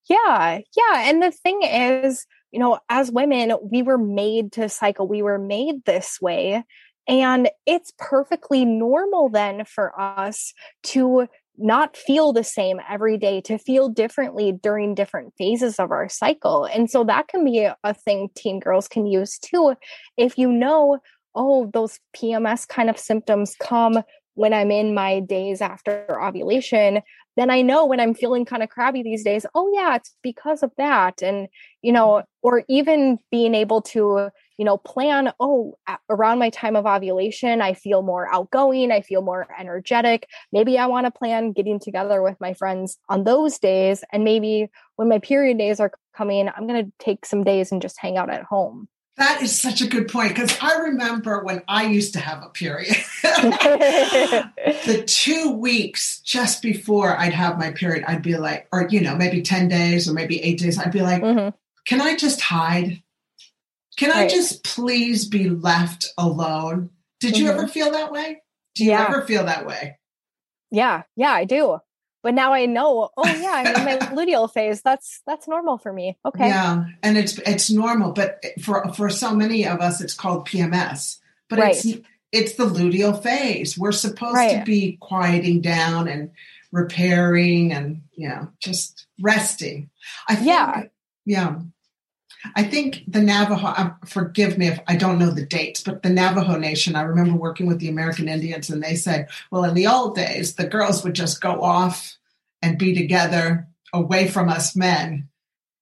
Yeah. 0.08 0.60
Yeah. 0.77 1.10
And 1.10 1.21
the 1.23 1.32
thing 1.32 1.62
is, 1.63 2.25
you 2.51 2.60
know, 2.60 2.79
as 2.89 3.12
women, 3.12 3.53
we 3.62 3.82
were 3.84 3.97
made 3.97 4.51
to 4.53 4.67
cycle, 4.69 5.08
we 5.08 5.21
were 5.21 5.38
made 5.39 5.86
this 5.86 6.19
way. 6.21 6.63
And 7.10 7.50
it's 7.65 7.91
perfectly 7.98 8.65
normal 8.65 9.30
then 9.30 9.65
for 9.65 10.00
us 10.00 10.54
to 10.84 11.28
not 11.58 11.98
feel 11.98 12.32
the 12.32 12.43
same 12.43 12.80
every 12.88 13.17
day, 13.17 13.41
to 13.41 13.58
feel 13.58 13.89
differently 13.89 14.52
during 14.52 14.95
different 14.95 15.34
phases 15.38 15.80
of 15.80 15.91
our 15.91 16.08
cycle. 16.08 16.65
And 16.65 16.89
so 16.89 17.04
that 17.04 17.28
can 17.28 17.43
be 17.43 17.67
a, 17.84 17.93
thing 17.93 18.30
teen 18.36 18.60
girls 18.60 18.88
can 18.88 19.08
use 19.08 19.39
too. 19.39 19.76
If 20.15 20.38
you 20.38 20.52
know, 20.52 21.00
oh, 21.36 21.69
those 21.74 22.00
PMS 22.15 22.67
kind 22.67 22.89
of 22.89 22.98
symptoms 22.98 23.56
come 23.60 24.04
when 24.36 24.54
I'm 24.54 24.72
in 24.72 24.93
my 24.93 25.19
days 25.19 25.62
after 25.62 26.06
ovulation, 26.24 27.02
then 27.36 27.50
I 27.50 27.62
know 27.62 27.86
when 27.86 28.00
I'm 28.00 28.13
feeling 28.13 28.45
kind 28.45 28.63
of 28.63 28.69
crabby 28.69 29.02
these 29.02 29.24
days, 29.24 29.45
oh, 29.56 29.69
yeah, 29.74 29.95
it's 29.95 30.15
because 30.22 30.63
of 30.63 30.72
that. 30.78 31.22
And, 31.22 31.48
you 31.82 31.91
know, 31.91 32.08
mm-hmm. 32.08 32.24
or 32.43 32.63
even 32.69 33.17
being 33.32 33.56
able 33.56 33.82
to, 33.82 34.30
you 34.60 34.65
know, 34.65 34.76
plan, 34.76 35.32
oh, 35.39 35.78
around 36.10 36.38
my 36.38 36.50
time 36.50 36.76
of 36.76 36.86
ovulation, 36.86 37.62
I 37.62 37.74
feel 37.74 38.02
more 38.02 38.28
outgoing, 38.32 38.91
I 38.91 39.00
feel 39.00 39.22
more 39.22 39.48
energetic. 39.58 40.28
Maybe 40.52 40.78
I 40.78 40.86
want 40.88 41.06
to 41.06 41.12
plan 41.12 41.54
getting 41.54 41.80
together 41.80 42.22
with 42.22 42.36
my 42.41 42.54
friends 42.54 42.98
on 43.08 43.24
those 43.24 43.58
days. 43.58 44.04
And 44.12 44.26
maybe 44.26 44.67
when 44.98 45.08
my 45.08 45.19
period 45.19 45.58
days 45.58 45.80
are 45.80 45.93
coming, 46.13 46.50
I'm 46.50 46.67
going 46.67 46.86
to 46.86 46.91
take 47.00 47.26
some 47.26 47.45
days 47.45 47.72
and 47.72 47.82
just 47.82 47.98
hang 47.98 48.17
out 48.17 48.30
at 48.30 48.43
home. 48.43 48.89
That 49.15 49.41
is 49.41 49.58
such 49.58 49.80
a 49.80 49.88
good 49.88 50.10
point 50.10 50.36
because 50.36 50.58
I 50.62 50.76
remember 50.76 51.41
when 51.41 51.63
I 51.69 51.86
used 51.86 52.12
to 52.13 52.19
have 52.19 52.43
a 52.43 52.50
period. 52.50 52.98
the 53.24 55.04
two 55.06 55.52
weeks 55.52 56.19
just 56.19 56.62
before 56.62 57.17
I'd 57.17 57.34
have 57.34 57.58
my 57.58 57.72
period, 57.72 58.04
I'd 58.10 58.24
be 58.24 58.36
like, 58.36 58.67
or, 58.74 58.89
you 58.89 59.00
know, 59.00 59.15
maybe 59.15 59.41
10 59.41 59.69
days 59.69 60.10
or 60.10 60.13
maybe 60.13 60.41
eight 60.41 60.60
days, 60.60 60.78
I'd 60.78 60.91
be 60.91 61.02
like, 61.02 61.22
Mhm. 61.22 61.54
can 61.86 62.02
I 62.02 62.17
just 62.17 62.41
hide? 62.41 63.02
Can 63.99 64.12
I 64.12 64.27
just 64.27 64.63
please 64.63 65.27
be 65.27 65.49
left 65.49 66.07
alone? 66.17 66.89
Did 67.19 67.38
you 67.38 67.45
Mhm. 67.47 67.53
ever 67.53 67.67
feel 67.67 67.91
that 67.91 68.12
way? 68.12 68.41
Do 68.75 68.85
you 68.85 68.91
Yeah. 68.91 69.05
ever 69.09 69.25
feel 69.25 69.45
that 69.45 69.65
way? 69.65 69.97
Yeah, 70.71 71.03
yeah, 71.15 71.31
I 71.31 71.43
do. 71.45 71.79
But 72.23 72.33
now 72.33 72.53
I 72.53 72.65
know, 72.65 73.09
oh 73.15 73.27
yeah, 73.27 73.51
I'm 73.53 73.67
in 73.67 73.85
my 73.85 73.97
luteal 74.15 74.51
phase. 74.51 74.81
That's 74.81 75.21
that's 75.25 75.47
normal 75.47 75.77
for 75.77 75.91
me. 75.93 76.17
Okay. 76.25 76.47
Yeah, 76.47 76.85
and 77.03 77.17
it's 77.17 77.38
it's 77.39 77.69
normal, 77.71 78.12
but 78.12 78.43
for 78.62 78.91
for 78.93 79.09
so 79.09 79.33
many 79.35 79.65
of 79.67 79.79
us, 79.81 80.01
it's 80.01 80.13
called 80.13 80.45
PMS. 80.47 81.17
But 81.49 81.59
it's 81.59 81.85
it's 82.31 82.53
the 82.53 82.65
luteal 82.65 83.21
phase. 83.21 83.77
We're 83.77 83.91
supposed 83.91 84.49
to 84.51 84.63
be 84.65 84.97
quieting 85.01 85.62
down 85.62 86.07
and 86.07 86.31
repairing 86.71 87.71
and 87.73 88.01
you 88.15 88.29
know 88.29 88.49
just 88.62 89.07
resting. 89.21 89.89
I 90.27 90.35
think, 90.35 90.47
Yeah. 90.47 90.83
yeah. 91.25 91.55
I 92.56 92.63
think 92.63 93.04
the 93.08 93.21
Navajo. 93.21 93.67
Uh, 93.67 93.91
forgive 94.06 94.58
me 94.58 94.67
if 94.67 94.80
I 94.88 94.95
don't 94.95 95.19
know 95.19 95.30
the 95.30 95.45
dates, 95.45 95.82
but 95.82 96.04
the 96.04 96.10
Navajo 96.10 96.58
Nation. 96.58 96.95
I 96.95 97.02
remember 97.02 97.38
working 97.38 97.67
with 97.67 97.80
the 97.80 97.89
American 97.89 98.30
Indians, 98.30 98.69
and 98.69 98.82
they 98.82 98.95
said, 98.95 99.28
"Well, 99.52 99.65
in 99.65 99.73
the 99.73 99.88
old 99.88 100.15
days, 100.15 100.56
the 100.56 100.67
girls 100.67 101.04
would 101.04 101.15
just 101.15 101.41
go 101.41 101.62
off 101.62 102.17
and 102.62 102.78
be 102.78 102.95
together 102.95 103.67
away 103.93 104.28
from 104.28 104.49
us 104.49 104.75
men." 104.75 105.30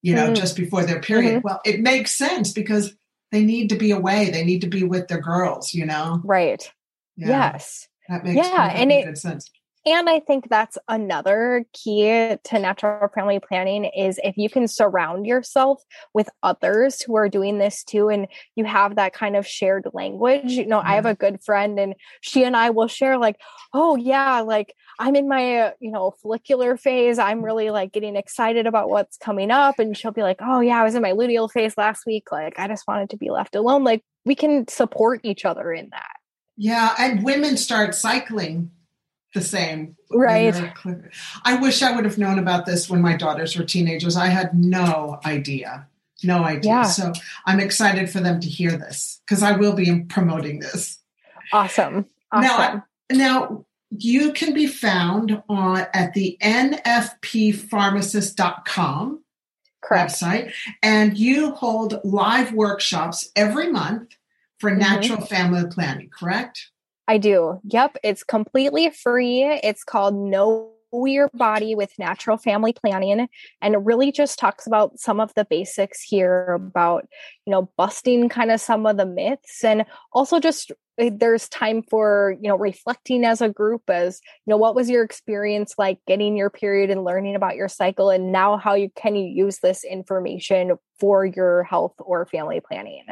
you 0.03 0.15
know, 0.15 0.27
mm-hmm. 0.27 0.35
just 0.35 0.55
before 0.55 0.85
their 0.85 1.01
period. 1.01 1.37
Mm-hmm. 1.37 1.47
Well, 1.47 1.59
it 1.65 1.81
makes 1.81 2.13
sense 2.13 2.53
because 2.53 2.95
they 3.31 3.43
need 3.43 3.69
to 3.69 3.75
be 3.75 3.91
away. 3.91 4.29
They 4.29 4.45
need 4.45 4.61
to 4.61 4.67
be 4.67 4.83
with 4.83 5.07
their 5.07 5.19
girls, 5.19 5.73
you 5.73 5.85
know? 5.85 6.21
Right. 6.23 6.71
Yeah. 7.15 7.27
Yes. 7.27 7.87
That 8.07 8.23
makes 8.23 8.37
yeah, 8.37 8.71
and 8.73 8.91
it, 8.91 9.05
good 9.05 9.17
sense. 9.17 9.49
And 9.87 10.09
I 10.09 10.19
think 10.19 10.49
that's 10.49 10.77
another 10.89 11.65
key 11.71 12.35
to 12.43 12.59
natural 12.59 13.07
family 13.07 13.39
planning 13.39 13.85
is 13.85 14.19
if 14.21 14.35
you 14.35 14.49
can 14.49 14.67
surround 14.67 15.25
yourself 15.25 15.81
with 16.13 16.27
others 16.43 17.01
who 17.01 17.15
are 17.15 17.29
doing 17.29 17.57
this 17.57 17.85
too 17.85 18.09
and 18.09 18.27
you 18.55 18.65
have 18.65 18.97
that 18.97 19.13
kind 19.13 19.37
of 19.37 19.47
shared 19.47 19.87
language. 19.93 20.51
You 20.51 20.65
know, 20.65 20.79
yeah. 20.79 20.89
I 20.89 20.95
have 20.95 21.05
mm-hmm. 21.05 21.11
a 21.11 21.15
good 21.15 21.41
friend 21.41 21.79
and 21.79 21.95
she 22.19 22.43
and 22.43 22.57
I 22.57 22.71
will 22.71 22.89
share 22.89 23.17
like, 23.17 23.37
"Oh 23.73 23.95
yeah, 23.95 24.41
like 24.41 24.73
I'm 24.99 25.15
in 25.15 25.29
my, 25.29 25.57
uh, 25.57 25.71
you 25.79 25.91
know, 25.91 26.15
follicular 26.21 26.75
phase. 26.75 27.17
I'm 27.17 27.41
really 27.41 27.69
like 27.69 27.93
getting 27.93 28.17
excited 28.17 28.67
about 28.67 28.89
what's 28.89 29.15
coming 29.15 29.51
up." 29.51 29.79
And 29.79 29.95
she'll 29.95 30.11
be 30.11 30.21
like, 30.21 30.39
"Oh 30.41 30.59
yeah, 30.59 30.81
I 30.81 30.83
was 30.83 30.95
in 30.95 31.01
my 31.01 31.13
luteal 31.13 31.49
phase 31.49 31.77
last 31.77 32.05
week. 32.05 32.29
Like 32.29 32.59
I 32.59 32.67
just 32.67 32.85
wanted 32.89 33.11
to 33.11 33.17
be 33.17 33.29
left 33.29 33.55
alone." 33.55 33.85
Like 33.85 34.03
we 34.25 34.35
can 34.35 34.67
support 34.67 35.21
each 35.23 35.45
other 35.45 35.71
in 35.71 35.91
that. 35.91 36.17
Yeah, 36.57 36.93
and 36.99 37.23
women 37.23 37.55
start 37.55 37.95
cycling 37.95 38.71
the 39.37 39.43
same. 39.43 39.95
Right. 40.09 40.55
I 41.43 41.55
wish 41.55 41.83
I 41.83 41.95
would 41.95 42.03
have 42.05 42.17
known 42.17 42.39
about 42.39 42.65
this 42.65 42.89
when 42.89 43.01
my 43.01 43.15
daughters 43.15 43.57
were 43.57 43.63
teenagers. 43.63 44.17
I 44.17 44.27
had 44.27 44.53
no 44.53 45.19
idea. 45.25 45.87
No 46.23 46.43
idea. 46.43 46.71
Yeah. 46.71 46.83
So 46.83 47.13
I'm 47.45 47.59
excited 47.59 48.09
for 48.09 48.19
them 48.19 48.39
to 48.39 48.47
hear 48.47 48.71
this 48.71 49.21
because 49.25 49.43
I 49.43 49.51
will 49.51 49.73
be 49.73 49.99
promoting 50.01 50.59
this. 50.59 50.97
Awesome. 51.53 52.07
awesome. 52.31 52.81
Now, 53.11 53.11
now 53.11 53.65
you 53.91 54.33
can 54.33 54.53
be 54.53 54.67
found 54.67 55.41
on 55.47 55.85
at 55.93 56.13
the 56.13 56.37
nfppharmacist.com 56.41 59.23
Correct. 59.81 60.11
website, 60.11 60.51
and 60.81 61.17
you 61.17 61.51
hold 61.51 62.01
live 62.03 62.51
workshops 62.53 63.29
every 63.35 63.71
month 63.71 64.15
for 64.59 64.71
mm-hmm. 64.71 64.79
natural 64.79 65.21
family 65.21 65.69
planning, 65.69 66.09
correct? 66.09 66.71
I 67.07 67.17
do. 67.17 67.59
Yep. 67.63 67.97
It's 68.03 68.23
completely 68.23 68.89
free. 68.89 69.43
It's 69.63 69.83
called 69.83 70.15
Know 70.15 70.71
Your 70.91 71.29
Body 71.33 71.73
with 71.73 71.91
Natural 71.97 72.37
Family 72.37 72.73
Planning. 72.73 73.29
And 73.61 73.73
it 73.73 73.77
really 73.77 74.11
just 74.11 74.37
talks 74.37 74.67
about 74.67 74.99
some 74.99 75.21
of 75.21 75.33
the 75.35 75.45
basics 75.45 76.01
here 76.01 76.51
about, 76.53 77.07
you 77.45 77.51
know, 77.51 77.71
busting 77.77 78.27
kind 78.27 78.51
of 78.51 78.59
some 78.59 78.85
of 78.85 78.97
the 78.97 79.05
myths 79.05 79.63
and 79.63 79.85
also 80.11 80.39
just 80.39 80.71
eh, 80.97 81.09
there's 81.13 81.47
time 81.47 81.81
for 81.81 82.35
you 82.41 82.49
know 82.49 82.57
reflecting 82.57 83.23
as 83.23 83.41
a 83.41 83.49
group 83.49 83.83
as 83.89 84.19
you 84.45 84.51
know 84.51 84.57
what 84.57 84.75
was 84.75 84.89
your 84.89 85.03
experience 85.03 85.75
like 85.77 85.99
getting 86.07 86.35
your 86.35 86.49
period 86.49 86.89
and 86.89 87.03
learning 87.03 87.35
about 87.35 87.55
your 87.55 87.67
cycle 87.69 88.09
and 88.09 88.31
now 88.31 88.57
how 88.57 88.73
you 88.73 88.89
can 88.95 89.15
you 89.15 89.25
use 89.25 89.59
this 89.59 89.83
information 89.83 90.75
for 90.99 91.25
your 91.25 91.63
health 91.63 91.93
or 91.99 92.25
family 92.25 92.59
planning 92.59 93.05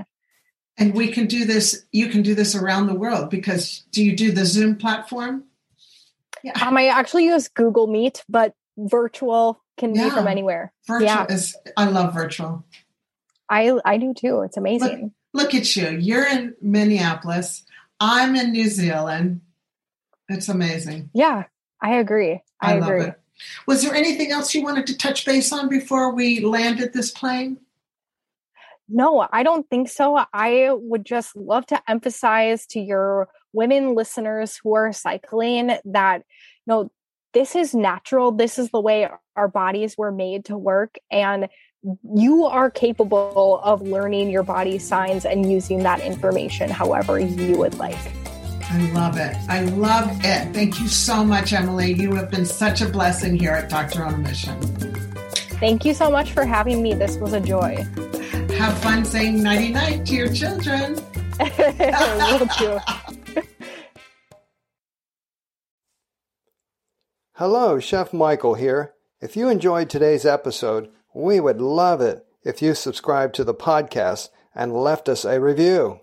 and 0.77 0.93
we 0.93 1.11
can 1.11 1.27
do 1.27 1.45
this, 1.45 1.85
you 1.91 2.07
can 2.07 2.21
do 2.21 2.35
this 2.35 2.55
around 2.55 2.87
the 2.87 2.95
world 2.95 3.29
because 3.29 3.83
do 3.91 4.03
you 4.03 4.15
do 4.15 4.31
the 4.31 4.45
Zoom 4.45 4.75
platform? 4.75 5.45
Yeah. 6.43 6.53
Um, 6.65 6.77
I 6.77 6.87
actually 6.87 7.25
use 7.25 7.47
Google 7.47 7.87
Meet, 7.87 8.23
but 8.29 8.53
virtual 8.77 9.61
can 9.77 9.95
yeah. 9.95 10.05
be 10.05 10.09
from 10.11 10.27
anywhere. 10.27 10.73
Virtual 10.87 11.07
yeah. 11.07 11.25
is, 11.29 11.55
I 11.75 11.85
love 11.85 12.13
virtual. 12.13 12.65
I, 13.49 13.77
I 13.85 13.97
do 13.97 14.13
too. 14.13 14.41
It's 14.41 14.57
amazing. 14.57 15.13
Look, 15.33 15.53
look 15.53 15.55
at 15.55 15.75
you. 15.75 15.89
You're 15.89 16.27
in 16.27 16.55
Minneapolis. 16.61 17.63
I'm 17.99 18.35
in 18.35 18.51
New 18.51 18.67
Zealand. 18.67 19.41
It's 20.27 20.49
amazing. 20.49 21.09
Yeah, 21.13 21.43
I 21.81 21.95
agree. 21.95 22.41
I, 22.59 22.73
I 22.73 22.75
agree. 22.77 23.11
Was 23.67 23.83
there 23.83 23.93
anything 23.93 24.31
else 24.31 24.53
you 24.55 24.63
wanted 24.63 24.87
to 24.87 24.97
touch 24.97 25.25
base 25.25 25.51
on 25.51 25.69
before 25.69 26.13
we 26.13 26.39
landed 26.39 26.93
this 26.93 27.11
plane? 27.11 27.57
No, 28.87 29.27
I 29.31 29.43
don't 29.43 29.67
think 29.69 29.89
so. 29.89 30.23
I 30.33 30.69
would 30.71 31.05
just 31.05 31.35
love 31.35 31.65
to 31.67 31.81
emphasize 31.89 32.67
to 32.67 32.79
your 32.79 33.29
women 33.53 33.95
listeners 33.95 34.59
who 34.61 34.75
are 34.75 34.93
cycling 34.93 35.77
that 35.85 36.17
you 36.17 36.67
know 36.67 36.91
this 37.33 37.55
is 37.55 37.73
natural. 37.73 38.31
This 38.31 38.59
is 38.59 38.69
the 38.69 38.79
way 38.79 39.09
our 39.35 39.47
bodies 39.47 39.95
were 39.97 40.11
made 40.11 40.45
to 40.45 40.57
work 40.57 40.97
and 41.11 41.49
you 42.15 42.45
are 42.45 42.71
capable 42.71 43.59
of 43.63 43.81
learning 43.81 44.31
your 44.31 44.41
body 44.41 44.79
signs 44.79 45.25
and 45.25 45.51
using 45.51 45.83
that 45.83 45.99
information 45.99 46.69
however 46.69 47.19
you 47.19 47.57
would 47.57 47.77
like. 47.77 47.97
I 48.71 48.91
love 48.91 49.17
it. 49.17 49.35
I 49.47 49.61
love 49.61 50.09
it. 50.23 50.53
Thank 50.53 50.79
you 50.79 50.87
so 50.87 51.23
much, 51.23 51.53
Emily. 51.53 51.93
You 51.93 52.15
have 52.15 52.31
been 52.31 52.45
such 52.45 52.81
a 52.81 52.89
blessing 52.89 53.37
here 53.37 53.51
at 53.51 53.69
Doctor 53.69 54.03
on 54.03 54.15
a 54.15 54.17
Mission. 54.17 54.59
Thank 55.59 55.85
you 55.85 55.93
so 55.93 56.09
much 56.09 56.31
for 56.31 56.45
having 56.45 56.81
me. 56.81 56.95
This 56.95 57.17
was 57.17 57.33
a 57.33 57.39
joy 57.39 57.85
have 58.55 58.77
fun 58.81 59.03
saying 59.03 59.43
nighty 59.43 59.71
night 59.71 60.05
to 60.05 60.15
your 60.15 60.33
children. 60.33 60.97
Hello, 67.33 67.79
Chef 67.79 68.13
Michael 68.13 68.53
here. 68.53 68.93
If 69.19 69.35
you 69.35 69.49
enjoyed 69.49 69.89
today's 69.89 70.25
episode, 70.25 70.89
we 71.13 71.41
would 71.41 71.59
love 71.59 71.99
it 71.99 72.25
if 72.43 72.61
you 72.61 72.73
subscribed 72.73 73.35
to 73.35 73.43
the 73.43 73.53
podcast 73.53 74.29
and 74.53 74.73
left 74.73 75.09
us 75.09 75.25
a 75.25 75.41
review. 75.41 75.99